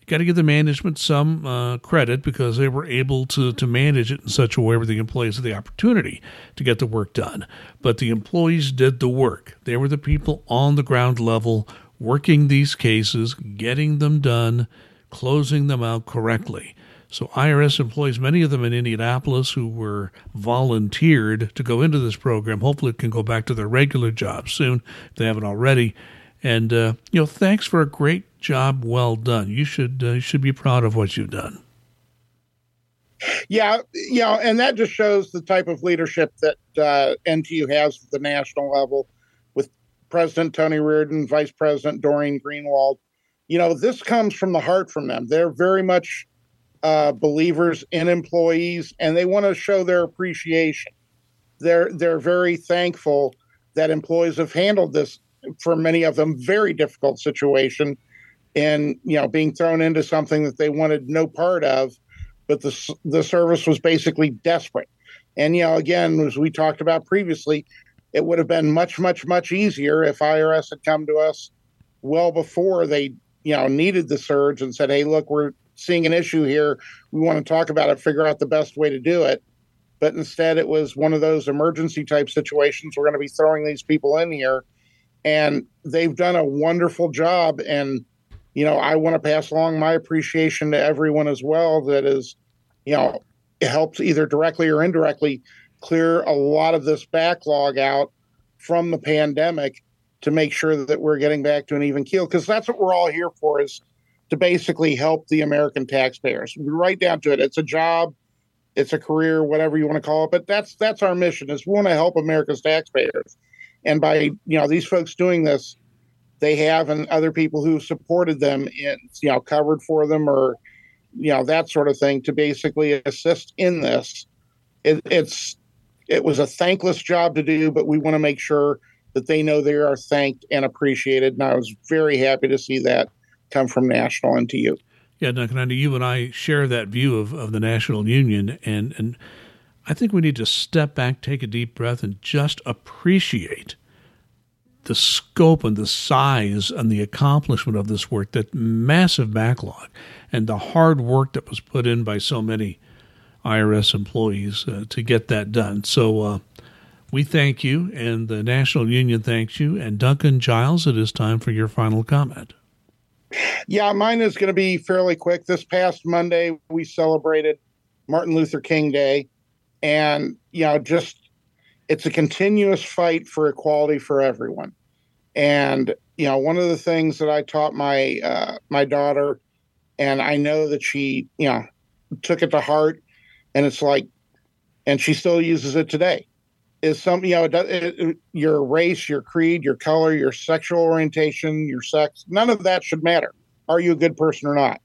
You 0.00 0.06
got 0.06 0.18
to 0.18 0.24
give 0.24 0.36
the 0.36 0.42
management 0.42 0.98
some 0.98 1.44
uh, 1.44 1.78
credit 1.78 2.22
because 2.22 2.56
they 2.56 2.68
were 2.68 2.86
able 2.86 3.26
to, 3.26 3.52
to 3.52 3.66
manage 3.66 4.10
it 4.10 4.22
in 4.22 4.28
such 4.28 4.56
a 4.56 4.60
way 4.60 4.76
where 4.76 4.86
the 4.86 4.98
employees 4.98 5.36
had 5.36 5.44
the 5.44 5.54
opportunity 5.54 6.22
to 6.56 6.64
get 6.64 6.78
the 6.78 6.86
work 6.86 7.12
done. 7.12 7.46
But 7.80 7.98
the 7.98 8.10
employees 8.10 8.72
did 8.72 9.00
the 9.00 9.08
work. 9.08 9.58
They 9.64 9.76
were 9.76 9.88
the 9.88 9.98
people 9.98 10.42
on 10.48 10.76
the 10.76 10.82
ground 10.82 11.20
level 11.20 11.68
working 11.98 12.48
these 12.48 12.74
cases, 12.74 13.34
getting 13.34 13.98
them 13.98 14.20
done 14.20 14.68
closing 15.10 15.66
them 15.66 15.82
out 15.82 16.06
correctly. 16.06 16.74
So, 17.08 17.26
IRS 17.28 17.78
employees, 17.78 18.18
many 18.18 18.42
of 18.42 18.50
them 18.50 18.64
in 18.64 18.72
Indianapolis 18.72 19.52
who 19.52 19.68
were 19.68 20.12
volunteered 20.34 21.54
to 21.54 21.62
go 21.62 21.80
into 21.80 21.98
this 21.98 22.16
program, 22.16 22.60
hopefully 22.60 22.92
can 22.92 23.10
go 23.10 23.22
back 23.22 23.46
to 23.46 23.54
their 23.54 23.68
regular 23.68 24.10
jobs 24.10 24.52
soon 24.52 24.82
if 25.10 25.16
they 25.16 25.26
haven't 25.26 25.44
already. 25.44 25.94
And, 26.42 26.72
uh, 26.72 26.94
you 27.12 27.20
know, 27.20 27.26
thanks 27.26 27.66
for 27.66 27.80
a 27.80 27.86
great 27.86 28.24
job 28.40 28.84
well 28.84 29.16
done. 29.16 29.48
You 29.48 29.64
should, 29.64 30.02
uh, 30.04 30.12
you 30.12 30.20
should 30.20 30.40
be 30.40 30.52
proud 30.52 30.84
of 30.84 30.96
what 30.96 31.16
you've 31.16 31.30
done. 31.30 31.62
Yeah, 33.48 33.78
know, 34.10 34.38
and 34.38 34.58
that 34.60 34.74
just 34.74 34.92
shows 34.92 35.30
the 35.30 35.40
type 35.40 35.68
of 35.68 35.82
leadership 35.82 36.32
that 36.42 36.56
uh, 36.76 37.14
NTU 37.26 37.70
has 37.72 37.98
at 38.04 38.10
the 38.10 38.18
national 38.18 38.70
level 38.70 39.08
with 39.54 39.70
President 40.10 40.54
Tony 40.54 40.80
Reardon, 40.80 41.26
Vice 41.26 41.50
President 41.50 42.02
Doreen 42.02 42.40
Greenwald 42.40 42.98
you 43.48 43.58
know, 43.58 43.74
this 43.74 44.02
comes 44.02 44.34
from 44.34 44.52
the 44.52 44.60
heart 44.60 44.90
from 44.90 45.08
them. 45.08 45.26
They're 45.28 45.50
very 45.50 45.82
much 45.82 46.26
uh, 46.82 47.12
believers 47.12 47.84
in 47.90 48.08
employees, 48.08 48.92
and 48.98 49.16
they 49.16 49.24
want 49.24 49.46
to 49.46 49.54
show 49.54 49.84
their 49.84 50.02
appreciation. 50.02 50.92
They're 51.60 51.90
they're 51.92 52.18
very 52.18 52.56
thankful 52.56 53.34
that 53.74 53.90
employees 53.90 54.36
have 54.36 54.52
handled 54.52 54.92
this 54.92 55.18
for 55.60 55.76
many 55.76 56.02
of 56.02 56.16
them 56.16 56.36
very 56.38 56.72
difficult 56.72 57.18
situation, 57.18 57.96
and 58.54 58.96
you 59.04 59.16
know, 59.16 59.28
being 59.28 59.54
thrown 59.54 59.80
into 59.80 60.02
something 60.02 60.44
that 60.44 60.58
they 60.58 60.68
wanted 60.68 61.08
no 61.08 61.26
part 61.26 61.64
of, 61.64 61.92
but 62.46 62.60
the 62.60 62.94
the 63.04 63.22
service 63.22 63.66
was 63.66 63.78
basically 63.78 64.30
desperate. 64.30 64.88
And, 65.36 65.54
you 65.54 65.62
know, 65.62 65.76
again, 65.76 66.18
as 66.20 66.36
we 66.36 66.50
talked 66.50 66.80
about 66.80 67.04
previously, 67.04 67.66
it 68.12 68.24
would 68.24 68.38
have 68.38 68.48
been 68.48 68.72
much, 68.72 68.98
much, 68.98 69.26
much 69.26 69.52
easier 69.52 70.02
if 70.02 70.20
IRS 70.20 70.70
had 70.70 70.82
come 70.84 71.06
to 71.06 71.16
us 71.16 71.50
well 72.02 72.32
before 72.32 72.86
they, 72.86 73.12
you 73.46 73.54
know, 73.54 73.68
needed 73.68 74.08
the 74.08 74.18
surge 74.18 74.60
and 74.60 74.74
said, 74.74 74.90
hey, 74.90 75.04
look, 75.04 75.30
we're 75.30 75.52
seeing 75.76 76.04
an 76.04 76.12
issue 76.12 76.42
here. 76.42 76.80
We 77.12 77.20
want 77.20 77.38
to 77.38 77.44
talk 77.44 77.70
about 77.70 77.90
it, 77.90 78.00
figure 78.00 78.26
out 78.26 78.40
the 78.40 78.46
best 78.46 78.76
way 78.76 78.90
to 78.90 78.98
do 78.98 79.22
it. 79.22 79.40
But 80.00 80.14
instead, 80.14 80.58
it 80.58 80.66
was 80.66 80.96
one 80.96 81.12
of 81.12 81.20
those 81.20 81.46
emergency 81.46 82.04
type 82.04 82.28
situations. 82.28 82.96
We're 82.96 83.04
going 83.04 83.12
to 83.12 83.20
be 83.20 83.28
throwing 83.28 83.64
these 83.64 83.84
people 83.84 84.18
in 84.18 84.32
here. 84.32 84.64
And 85.24 85.64
they've 85.84 86.16
done 86.16 86.34
a 86.34 86.44
wonderful 86.44 87.12
job. 87.12 87.60
And, 87.60 88.04
you 88.54 88.64
know, 88.64 88.78
I 88.78 88.96
want 88.96 89.14
to 89.14 89.20
pass 89.20 89.52
along 89.52 89.78
my 89.78 89.92
appreciation 89.92 90.72
to 90.72 90.82
everyone 90.82 91.28
as 91.28 91.40
well 91.40 91.84
that 91.84 92.04
is, 92.04 92.34
you 92.84 92.96
know, 92.96 93.22
helps 93.62 94.00
either 94.00 94.26
directly 94.26 94.68
or 94.68 94.82
indirectly 94.82 95.40
clear 95.82 96.22
a 96.22 96.32
lot 96.32 96.74
of 96.74 96.84
this 96.84 97.06
backlog 97.06 97.78
out 97.78 98.10
from 98.58 98.90
the 98.90 98.98
pandemic 98.98 99.84
to 100.26 100.32
make 100.32 100.52
sure 100.52 100.74
that 100.74 101.00
we're 101.00 101.18
getting 101.18 101.40
back 101.40 101.68
to 101.68 101.76
an 101.76 101.84
even 101.84 102.02
keel 102.02 102.26
because 102.26 102.46
that's 102.46 102.66
what 102.66 102.80
we're 102.80 102.92
all 102.92 103.06
here 103.06 103.30
for 103.40 103.60
is 103.60 103.80
to 104.28 104.36
basically 104.36 104.96
help 104.96 105.28
the 105.28 105.40
American 105.40 105.86
taxpayers. 105.86 106.52
Right 106.58 106.98
down 106.98 107.20
to 107.20 107.32
it, 107.32 107.38
it's 107.38 107.58
a 107.58 107.62
job, 107.62 108.12
it's 108.74 108.92
a 108.92 108.98
career, 108.98 109.44
whatever 109.44 109.78
you 109.78 109.86
want 109.86 110.02
to 110.02 110.04
call 110.04 110.24
it. 110.24 110.32
But 110.32 110.48
that's 110.48 110.74
that's 110.74 111.00
our 111.00 111.14
mission 111.14 111.48
is 111.48 111.64
we 111.64 111.74
want 111.74 111.86
to 111.86 111.94
help 111.94 112.16
America's 112.16 112.60
taxpayers, 112.60 113.36
and 113.84 114.00
by 114.00 114.16
you 114.46 114.58
know 114.58 114.66
these 114.66 114.84
folks 114.84 115.14
doing 115.14 115.44
this, 115.44 115.76
they 116.40 116.56
have 116.56 116.90
and 116.90 117.06
other 117.06 117.30
people 117.30 117.64
who 117.64 117.78
supported 117.78 118.40
them 118.40 118.66
in 118.76 118.96
you 119.22 119.28
know 119.28 119.38
covered 119.38 119.80
for 119.80 120.08
them 120.08 120.28
or 120.28 120.56
you 121.16 121.32
know 121.32 121.44
that 121.44 121.70
sort 121.70 121.86
of 121.86 121.96
thing 121.96 122.20
to 122.22 122.32
basically 122.32 123.00
assist 123.06 123.54
in 123.58 123.80
this. 123.80 124.26
It, 124.82 125.02
it's 125.08 125.56
it 126.08 126.24
was 126.24 126.40
a 126.40 126.48
thankless 126.48 127.00
job 127.00 127.36
to 127.36 127.44
do, 127.44 127.70
but 127.70 127.86
we 127.86 127.98
want 127.98 128.16
to 128.16 128.18
make 128.18 128.40
sure 128.40 128.80
that 129.16 129.26
they 129.28 129.42
know 129.42 129.62
they 129.62 129.72
are 129.72 129.96
thanked 129.96 130.44
and 130.50 130.62
appreciated. 130.62 131.32
And 131.32 131.42
I 131.42 131.54
was 131.54 131.74
very 131.88 132.18
happy 132.18 132.48
to 132.48 132.58
see 132.58 132.78
that 132.80 133.08
come 133.50 133.66
from 133.66 133.88
National 133.88 134.36
and 134.36 134.46
to 134.50 134.58
you. 134.58 134.76
Yeah, 135.18 135.32
Duncan, 135.32 135.56
I 135.56 135.64
know 135.64 135.72
you 135.72 135.94
and 135.94 136.04
I 136.04 136.30
share 136.32 136.68
that 136.68 136.88
view 136.88 137.18
of, 137.18 137.32
of 137.32 137.52
the 137.52 137.58
National 137.58 138.06
Union, 138.06 138.58
and, 138.66 138.94
and 138.98 139.16
I 139.86 139.94
think 139.94 140.12
we 140.12 140.20
need 140.20 140.36
to 140.36 140.44
step 140.44 140.94
back, 140.94 141.22
take 141.22 141.42
a 141.42 141.46
deep 141.46 141.74
breath, 141.74 142.02
and 142.02 142.20
just 142.20 142.60
appreciate 142.66 143.76
the 144.84 144.94
scope 144.94 145.64
and 145.64 145.76
the 145.76 145.86
size 145.86 146.70
and 146.70 146.92
the 146.92 147.00
accomplishment 147.00 147.78
of 147.78 147.88
this 147.88 148.10
work, 148.10 148.32
that 148.32 148.52
massive 148.52 149.32
backlog, 149.32 149.88
and 150.30 150.46
the 150.46 150.58
hard 150.58 151.00
work 151.00 151.32
that 151.32 151.48
was 151.48 151.60
put 151.60 151.86
in 151.86 152.04
by 152.04 152.18
so 152.18 152.42
many 152.42 152.78
IRS 153.46 153.94
employees 153.94 154.68
uh, 154.68 154.84
to 154.90 155.00
get 155.00 155.28
that 155.28 155.52
done. 155.52 155.84
So 155.84 156.20
uh, 156.20 156.38
we 157.16 157.24
thank 157.24 157.64
you, 157.64 157.90
and 157.94 158.28
the 158.28 158.42
National 158.42 158.90
Union 158.90 159.22
thanks 159.22 159.58
you. 159.58 159.80
And 159.80 159.98
Duncan 159.98 160.38
Giles, 160.38 160.86
it 160.86 160.98
is 160.98 161.12
time 161.12 161.38
for 161.38 161.50
your 161.50 161.66
final 161.66 162.04
comment. 162.04 162.52
Yeah, 163.66 163.90
mine 163.94 164.20
is 164.20 164.36
going 164.36 164.48
to 164.48 164.52
be 164.52 164.76
fairly 164.76 165.16
quick. 165.16 165.46
This 165.46 165.64
past 165.64 166.04
Monday, 166.04 166.58
we 166.68 166.84
celebrated 166.84 167.58
Martin 168.06 168.34
Luther 168.34 168.60
King 168.60 168.92
Day. 168.92 169.30
And, 169.82 170.36
you 170.52 170.66
know, 170.66 170.78
just 170.78 171.30
it's 171.88 172.04
a 172.04 172.10
continuous 172.10 172.82
fight 172.82 173.26
for 173.26 173.48
equality 173.48 173.98
for 173.98 174.20
everyone. 174.20 174.72
And, 175.34 175.94
you 176.18 176.26
know, 176.26 176.36
one 176.36 176.58
of 176.58 176.68
the 176.68 176.76
things 176.76 177.16
that 177.16 177.30
I 177.30 177.40
taught 177.40 177.72
my 177.72 178.20
uh, 178.22 178.58
my 178.68 178.84
daughter, 178.84 179.40
and 179.98 180.20
I 180.20 180.36
know 180.36 180.68
that 180.68 180.82
she, 180.82 181.28
you 181.38 181.48
know, 181.48 181.64
took 182.20 182.42
it 182.42 182.50
to 182.50 182.60
heart, 182.60 183.02
and 183.54 183.64
it's 183.64 183.80
like, 183.80 184.06
and 184.84 185.00
she 185.00 185.14
still 185.14 185.40
uses 185.40 185.76
it 185.76 185.88
today 185.88 186.26
is 186.82 187.02
some 187.02 187.24
you 187.24 187.34
know 187.34 187.44
it, 187.44 187.54
it, 187.54 188.16
your 188.32 188.64
race 188.64 189.08
your 189.08 189.22
creed 189.22 189.64
your 189.64 189.76
color 189.76 190.12
your 190.12 190.32
sexual 190.32 190.80
orientation 190.80 191.66
your 191.68 191.82
sex 191.82 192.24
none 192.28 192.50
of 192.50 192.62
that 192.62 192.84
should 192.84 193.02
matter. 193.02 193.32
Are 193.68 193.80
you 193.80 193.92
a 193.92 193.96
good 193.96 194.16
person 194.16 194.48
or 194.48 194.54
not? 194.54 194.80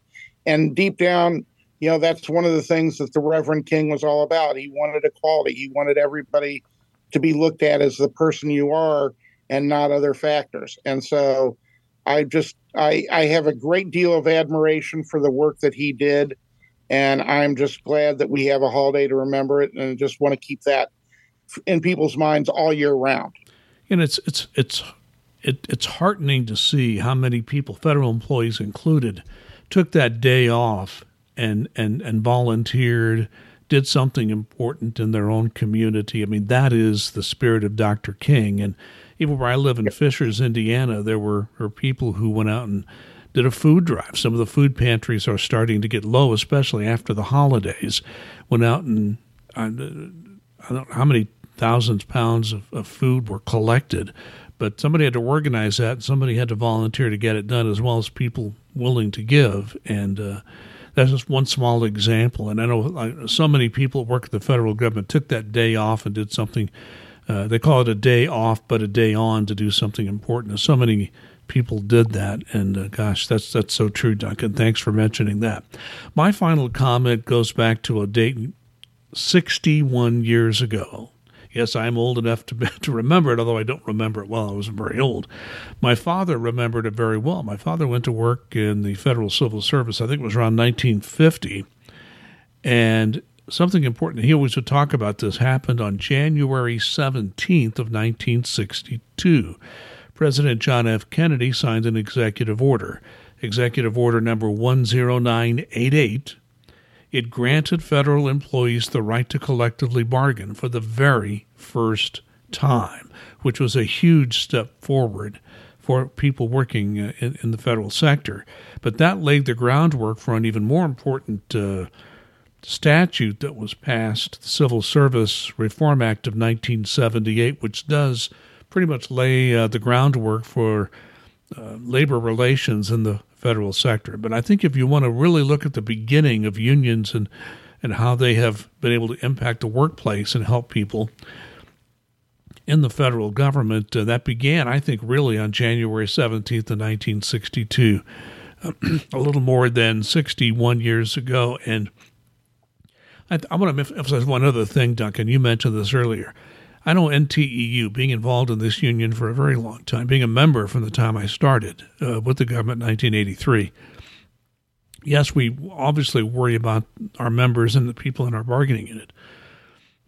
And 0.46 0.76
deep 0.76 0.98
down 0.98 1.46
you 1.80 1.90
know 1.90 1.98
that's 1.98 2.30
one 2.30 2.46
of 2.46 2.54
the 2.54 2.62
things 2.62 2.98
that 2.98 3.14
the 3.14 3.20
reverend 3.20 3.66
king 3.66 3.90
was 3.90 4.04
all 4.04 4.24
about. 4.24 4.56
He 4.56 4.72
wanted 4.74 5.04
equality. 5.04 5.54
He 5.54 5.72
wanted 5.74 5.98
everybody 5.98 6.64
to 7.12 7.20
be 7.20 7.34
looked 7.34 7.64
at 7.64 7.82
as 7.82 7.98
the 7.98 8.10
person 8.10 8.50
you 8.50 8.72
are 8.72 9.14
and 9.50 9.68
not 9.68 9.92
other 9.92 10.14
factors. 10.14 10.78
And 10.86 11.04
so 11.04 11.58
i 12.08 12.24
just 12.24 12.56
i 12.76 13.06
i 13.12 13.26
have 13.26 13.46
a 13.46 13.54
great 13.54 13.92
deal 13.92 14.18
of 14.18 14.28
admiration 14.28 15.04
for 15.04 15.20
the 15.20 15.32
work 15.32 15.60
that 15.60 15.74
he 15.74 15.92
did. 15.92 16.38
And 16.90 17.22
i'm 17.22 17.56
just 17.56 17.84
glad 17.84 18.18
that 18.20 18.30
we 18.30 18.46
have 18.46 18.62
a 18.62 18.70
holiday 18.70 19.08
to 19.08 19.16
remember 19.16 19.62
it 19.62 19.72
and 19.74 19.98
just 19.98 20.22
want 20.22 20.34
to 20.34 20.40
keep 20.40 20.62
that 20.64 20.90
in 21.66 21.82
people's 21.82 22.18
minds 22.18 22.50
all 22.50 22.74
year 22.74 22.94
round. 22.94 23.34
And 23.90 24.02
it's 24.02 24.20
it's 24.26 24.48
it's 24.56 24.84
it, 25.42 25.66
it's 25.70 25.86
heartening 25.86 26.46
to 26.46 26.56
see 26.56 27.00
how 27.00 27.16
many 27.16 27.42
people, 27.42 27.76
federal 27.76 28.12
employees 28.12 28.60
included, 28.60 29.24
took 29.70 29.92
that 29.92 30.22
day 30.22 30.48
off 30.48 31.04
and 31.36 31.68
and 31.76 32.02
and 32.02 32.22
volunteered, 32.22 33.28
did 33.70 33.88
something 33.88 34.30
important 34.30 35.00
in 35.00 35.12
their 35.12 35.30
own 35.30 35.50
community. 35.50 36.22
I 36.22 36.26
mean, 36.26 36.48
that 36.48 36.74
is 36.74 37.12
the 37.12 37.24
spirit 37.24 37.64
of 37.64 37.76
Dr. 37.76 38.14
King. 38.14 38.60
And 38.60 38.76
even 39.18 39.38
where 39.38 39.50
I 39.50 39.56
live 39.56 39.80
in 39.80 39.90
Fishers, 39.90 40.42
Indiana, 40.42 41.02
there 41.02 41.20
were, 41.20 41.48
were 41.58 41.70
people 41.70 42.14
who 42.14 42.30
went 42.30 42.50
out 42.50 42.68
and 42.68 42.86
did 43.34 43.46
a 43.46 43.52
food 43.52 43.86
drive. 43.86 44.18
Some 44.18 44.34
of 44.34 44.40
the 44.40 44.46
food 44.46 44.76
pantries 44.76 45.28
are 45.28 45.38
starting 45.38 45.82
to 45.82 45.88
get 45.88 46.04
low, 46.04 46.34
especially 46.34 46.86
after 46.86 47.14
the 47.14 47.24
holidays. 47.24 48.02
Went 48.50 48.66
out 48.66 48.84
and 48.84 49.18
uh, 49.56 49.70
I 50.70 50.74
don't 50.74 50.90
know 50.90 50.96
how 50.96 51.06
many 51.06 51.28
thousands 51.62 52.02
of 52.02 52.10
pounds 52.10 52.52
of, 52.54 52.64
of 52.74 52.88
food 52.88 53.30
were 53.30 53.38
collected. 53.38 54.12
But 54.58 54.82
somebody 54.82 55.04
had 55.04 55.14
to 55.14 55.22
organize 55.22 55.78
that, 55.78 55.92
and 55.92 56.04
somebody 56.04 56.36
had 56.36 56.50
to 56.50 56.56
volunteer 56.56 57.12
to 57.12 57.18
get 57.18 57.36
it 57.36 57.46
done, 57.46 57.70
as 57.70 57.80
well 57.80 58.00
as 58.00 58.10
people 58.10 58.56
willing 58.74 59.12
to 59.12 59.22
give. 59.22 59.78
And 59.86 60.20
uh, 60.20 60.42
that's 60.96 61.12
just 61.12 61.30
one 61.30 61.46
small 61.46 61.84
example. 61.84 62.50
And 62.50 62.60
I 62.60 62.66
know 62.66 62.80
like, 62.80 63.14
so 63.28 63.48
many 63.48 63.70
people 63.70 64.04
that 64.04 64.12
work 64.12 64.26
at 64.26 64.32
the 64.32 64.40
federal 64.40 64.74
government 64.74 65.08
took 65.08 65.28
that 65.28 65.52
day 65.52 65.76
off 65.76 66.08
and 66.08 66.16
did 66.16 66.32
something. 66.32 66.72
Uh, 67.30 67.48
they 67.48 67.60
call 67.60 67.82
it 67.82 67.88
a 67.88 67.96
day 67.96 68.26
off, 68.26 68.68
but 68.68 68.82
a 68.82 68.88
day 68.88 69.14
on 69.14 69.46
to 69.46 69.54
do 69.54 69.70
something 69.70 70.08
important. 70.08 70.52
And 70.52 70.60
so 70.60 70.76
many 70.76 71.12
people 71.48 71.78
did 71.78 72.14
that, 72.14 72.42
and 72.54 72.76
uh, 72.76 72.88
gosh, 72.88 73.28
that's 73.28 73.54
that's 73.54 73.74
so 73.74 73.88
true, 73.88 74.16
Duncan. 74.16 74.54
Thanks 74.54 74.80
for 74.80 74.92
mentioning 74.92 75.42
that. 75.42 75.64
My 76.16 76.32
final 76.32 76.70
comment 76.70 77.26
goes 77.26 77.52
back 77.52 77.84
to 77.84 78.02
a 78.02 78.08
date 78.08 78.50
61 79.14 80.24
years 80.24 80.62
ago. 80.62 81.12
Yes, 81.54 81.76
I'm 81.76 81.98
old 81.98 82.18
enough 82.18 82.46
to, 82.48 82.56
to 82.82 82.92
remember 82.92 83.34
it, 83.34 83.40
although 83.40 83.58
I 83.58 83.64
don't 83.64 83.86
remember 83.86 84.22
it 84.22 84.30
well. 84.30 84.50
I 84.50 84.54
was 84.54 84.68
very 84.68 85.00
old. 85.00 85.28
My 85.82 85.96
father 85.96 86.38
remembered 86.38 86.86
it 86.86 86.94
very 86.94 87.18
well. 87.18 87.44
My 87.44 87.58
father 87.58 87.88
went 87.88 88.06
to 88.06 88.12
work 88.12 88.56
in 88.56 88.84
the 88.84 88.96
Federal 88.96 89.30
Civil 89.30 89.62
Service, 89.62 90.02
I 90.02 90.08
think 90.08 90.22
it 90.22 90.26
was 90.26 90.36
around 90.36 90.56
1950. 90.58 91.66
And 92.64 93.22
something 93.50 93.84
important, 93.84 94.24
he 94.24 94.34
always 94.34 94.56
would 94.56 94.68
talk 94.68 94.94
about 94.94 95.18
this, 95.18 95.38
happened 95.38 95.82
on 95.82 95.98
January 95.98 96.78
17th 96.78 97.80
of 97.80 97.92
1962. 97.92 99.56
President 100.14 100.62
John 100.62 100.88
F. 100.88 101.10
Kennedy 101.10 101.52
signed 101.52 101.86
an 101.86 101.98
executive 101.98 102.62
order, 102.62 103.02
Executive 103.42 103.98
Order 103.98 104.22
number 104.22 104.48
10988 104.48 106.36
it 107.12 107.30
granted 107.30 107.84
federal 107.84 108.28
employees 108.28 108.90
the 108.90 109.02
right 109.02 109.28
to 109.30 109.40
collectively 109.40 110.04
bargain 110.04 110.54
for 110.54 110.70
the 110.70 110.80
very 110.80 111.46
first 111.56 112.22
time, 112.52 113.12
which 113.42 113.60
was 113.60 113.76
a 113.76 113.84
huge 113.84 114.40
step 114.40 114.82
forward 114.82 115.40
for 115.80 116.08
people 116.08 116.48
working 116.48 117.00
uh, 117.00 117.12
in, 117.20 117.38
in 117.42 117.52
the 117.52 117.58
federal 117.58 117.90
sector. 117.90 118.46
But 118.82 118.98
that 118.98 119.22
laid 119.22 119.46
the 119.46 119.54
groundwork 119.54 120.20
for 120.20 120.36
an 120.36 120.46
even 120.46 120.64
more 120.64 120.86
important 120.86 121.54
uh, 121.56 121.88
statute 122.62 123.40
that 123.40 123.56
was 123.56 123.74
passed, 123.74 124.42
the 124.42 124.48
Civil 124.48 124.82
Service 124.82 125.58
Reform 125.58 126.02
Act 126.02 126.28
of 126.28 126.34
1978, 126.34 127.62
which 127.62 127.88
does 127.88 128.30
pretty 128.70 128.88
much 128.88 129.12
lay 129.12 129.56
uh, 129.56 129.68
the 129.68 129.80
groundwork 129.80 130.46
for 130.46 130.92
uh, 131.58 131.76
labor 131.82 132.20
relations 132.20 132.92
in 132.92 133.04
the 133.04 133.22
federal 133.42 133.74
sector. 133.74 134.18
But 134.18 134.32
I 134.32 134.40
think 134.40 134.64
if 134.64 134.76
you 134.76 134.86
want 134.86 135.04
to 135.04 135.10
really 135.10 135.42
look 135.42 135.66
at 135.66 135.74
the 135.74 135.82
beginning 135.82 136.46
of 136.46 136.58
unions 136.58 137.14
and 137.14 137.28
and 137.84 137.96
how 137.96 138.14
they 138.14 138.36
have 138.36 138.70
been 138.80 138.92
able 138.92 139.08
to 139.08 139.26
impact 139.26 139.62
the 139.62 139.68
workplace 139.68 140.36
and 140.36 140.46
help 140.46 140.70
people 140.70 141.10
in 142.68 142.82
the 142.82 142.92
federal 142.92 143.32
government, 143.32 143.96
uh, 143.96 144.04
that 144.04 144.24
began, 144.24 144.68
I 144.68 144.80
think, 144.80 145.02
really 145.04 145.36
on 145.36 145.52
January 145.52 146.06
17th 146.06 146.70
of 146.70 146.80
1962, 146.80 148.02
a 149.14 149.18
little 149.18 149.42
more 149.42 149.68
than 149.68 150.04
61 150.04 150.80
years 150.80 151.18
ago. 151.18 151.58
And 151.66 151.90
I, 153.32 153.40
I 153.50 153.56
want 153.56 153.76
to 153.76 153.96
emphasize 153.98 154.26
one 154.26 154.44
other 154.44 154.66
thing, 154.66 154.94
Duncan. 154.94 155.28
You 155.28 155.40
mentioned 155.40 155.76
this 155.76 155.96
earlier. 155.96 156.36
I 156.86 156.94
know 156.94 157.08
NTEU, 157.08 157.94
being 157.94 158.10
involved 158.10 158.50
in 158.50 158.60
this 158.60 158.82
union 158.82 159.14
for 159.14 159.30
a 159.30 159.36
very 159.36 159.56
long 159.56 159.84
time, 159.84 160.08
being 160.08 160.24
a 160.24 160.28
member 160.28 160.68
from 160.68 160.84
the 160.84 160.92
time 160.92 161.16
I 161.16 161.28
started 161.28 161.84
uh, 162.02 162.22
with 162.22 162.38
the 162.38 162.46
government 162.46 162.82
in 162.82 162.88
1983. 162.88 163.72
Yes, 165.04 165.36
we 165.36 165.56
obviously 165.72 166.24
worry 166.24 166.56
about 166.56 166.84
our 167.20 167.30
members 167.30 167.76
and 167.76 167.88
the 167.88 167.94
people 167.94 168.26
in 168.26 168.34
our 168.34 168.44
bargaining 168.44 168.88
unit. 168.88 169.14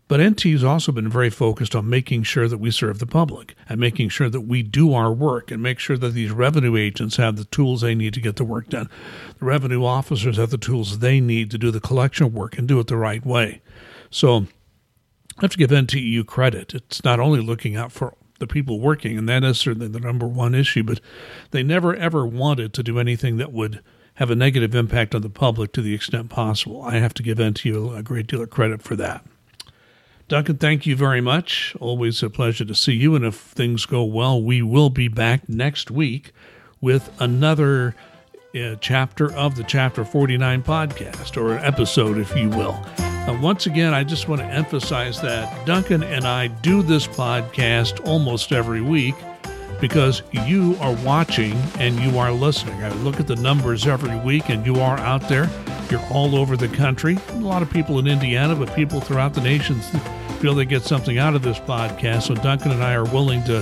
But 0.07 0.21
NT 0.21 0.41
has 0.43 0.63
also 0.63 0.91
been 0.91 1.09
very 1.09 1.29
focused 1.29 1.75
on 1.75 1.89
making 1.89 2.23
sure 2.23 2.47
that 2.47 2.57
we 2.57 2.71
serve 2.71 2.99
the 2.99 3.07
public 3.07 3.55
and 3.69 3.79
making 3.79 4.09
sure 4.09 4.29
that 4.29 4.41
we 4.41 4.61
do 4.61 4.93
our 4.93 5.11
work 5.11 5.49
and 5.49 5.63
make 5.63 5.79
sure 5.79 5.97
that 5.97 6.09
these 6.09 6.29
revenue 6.29 6.75
agents 6.75 7.15
have 7.15 7.37
the 7.37 7.45
tools 7.45 7.81
they 7.81 7.95
need 7.95 8.13
to 8.13 8.21
get 8.21 8.35
the 8.35 8.43
work 8.43 8.69
done. 8.69 8.89
The 9.39 9.45
revenue 9.45 9.83
officers 9.85 10.37
have 10.37 10.49
the 10.49 10.57
tools 10.57 10.99
they 10.99 11.19
need 11.19 11.49
to 11.51 11.57
do 11.57 11.71
the 11.71 11.79
collection 11.79 12.33
work 12.33 12.57
and 12.57 12.67
do 12.67 12.79
it 12.79 12.87
the 12.87 12.97
right 12.97 13.25
way. 13.25 13.61
So 14.11 14.45
I 15.37 15.41
have 15.41 15.51
to 15.51 15.57
give 15.57 15.71
NTEU 15.71 16.25
credit. 16.25 16.73
It's 16.73 17.03
not 17.03 17.19
only 17.19 17.41
looking 17.41 17.75
out 17.75 17.91
for 17.91 18.15
the 18.39 18.47
people 18.47 18.79
working, 18.79 19.17
and 19.17 19.27
that 19.29 19.43
is 19.43 19.59
certainly 19.59 19.87
the 19.87 19.99
number 19.99 20.27
one 20.27 20.53
issue, 20.53 20.83
but 20.83 20.99
they 21.51 21.63
never 21.63 21.95
ever 21.95 22.25
wanted 22.25 22.73
to 22.73 22.83
do 22.83 22.99
anything 22.99 23.37
that 23.37 23.51
would 23.51 23.81
have 24.15 24.29
a 24.29 24.35
negative 24.35 24.75
impact 24.75 25.15
on 25.15 25.21
the 25.21 25.29
public 25.29 25.71
to 25.73 25.81
the 25.81 25.95
extent 25.95 26.29
possible. 26.29 26.83
I 26.83 26.95
have 26.97 27.13
to 27.15 27.23
give 27.23 27.39
NTEU 27.39 27.97
a 27.97 28.03
great 28.03 28.27
deal 28.27 28.41
of 28.41 28.49
credit 28.49 28.83
for 28.83 28.95
that. 28.97 29.25
Duncan, 30.27 30.57
thank 30.57 30.85
you 30.85 30.95
very 30.95 31.21
much. 31.21 31.75
Always 31.79 32.21
a 32.23 32.29
pleasure 32.29 32.65
to 32.65 32.75
see 32.75 32.93
you. 32.93 33.15
And 33.15 33.25
if 33.25 33.35
things 33.35 33.85
go 33.85 34.03
well, 34.03 34.41
we 34.41 34.61
will 34.61 34.89
be 34.89 35.07
back 35.07 35.49
next 35.49 35.91
week 35.91 36.31
with 36.79 37.09
another 37.19 37.95
uh, 38.55 38.75
chapter 38.79 39.31
of 39.33 39.55
the 39.55 39.63
Chapter 39.63 40.05
49 40.05 40.63
podcast, 40.63 41.37
or 41.37 41.57
an 41.57 41.65
episode, 41.65 42.17
if 42.17 42.35
you 42.35 42.49
will. 42.49 42.85
Uh, 43.25 43.37
once 43.41 43.67
again, 43.67 43.93
I 43.93 44.03
just 44.03 44.27
want 44.27 44.41
to 44.41 44.47
emphasize 44.47 45.21
that 45.21 45.65
Duncan 45.65 46.03
and 46.03 46.25
I 46.25 46.47
do 46.47 46.81
this 46.81 47.07
podcast 47.07 48.05
almost 48.05 48.51
every 48.51 48.81
week 48.81 49.15
because 49.79 50.23
you 50.31 50.75
are 50.81 50.93
watching 51.05 51.53
and 51.79 51.97
you 51.99 52.17
are 52.17 52.33
listening. 52.33 52.83
I 52.83 52.89
look 52.95 53.21
at 53.21 53.27
the 53.27 53.37
numbers 53.37 53.87
every 53.87 54.17
week, 54.19 54.49
and 54.49 54.65
you 54.65 54.81
are 54.81 54.97
out 54.97 55.29
there. 55.29 55.49
You're 55.89 56.05
all 56.11 56.35
over 56.35 56.57
the 56.57 56.67
country. 56.67 57.17
A 57.29 57.35
lot 57.35 57.61
of 57.61 57.69
people 57.69 57.97
in 57.97 58.07
Indiana, 58.07 58.55
but 58.55 58.75
people 58.75 58.99
throughout 58.99 59.33
the 59.33 59.41
nation 59.41 59.79
feel 60.39 60.53
they 60.53 60.65
get 60.65 60.83
something 60.83 61.17
out 61.17 61.33
of 61.33 61.43
this 61.43 61.59
podcast. 61.59 62.23
So 62.23 62.35
Duncan 62.35 62.71
and 62.71 62.83
I 62.83 62.93
are 62.93 63.05
willing 63.05 63.41
to 63.45 63.61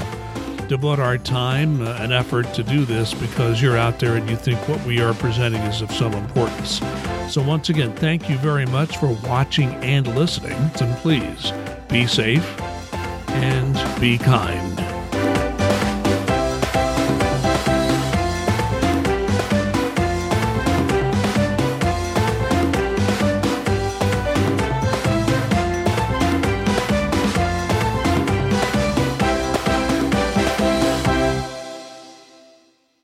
devote 0.71 0.99
our 0.99 1.17
time 1.17 1.81
uh, 1.81 1.97
and 1.99 2.13
effort 2.13 2.53
to 2.53 2.63
do 2.63 2.85
this 2.85 3.13
because 3.13 3.61
you're 3.61 3.75
out 3.75 3.99
there 3.99 4.15
and 4.15 4.29
you 4.29 4.37
think 4.37 4.57
what 4.69 4.81
we 4.85 5.01
are 5.01 5.13
presenting 5.15 5.59
is 5.63 5.81
of 5.81 5.91
some 5.91 6.13
importance. 6.13 6.79
So, 7.29 7.43
once 7.43 7.67
again, 7.67 7.93
thank 7.97 8.29
you 8.29 8.37
very 8.37 8.65
much 8.65 8.95
for 8.95 9.09
watching 9.27 9.67
and 9.83 10.07
listening. 10.15 10.57
And 10.79 10.95
please 10.99 11.51
be 11.89 12.07
safe 12.07 12.57
and 13.31 13.99
be 13.99 14.17
kind. 14.17 14.90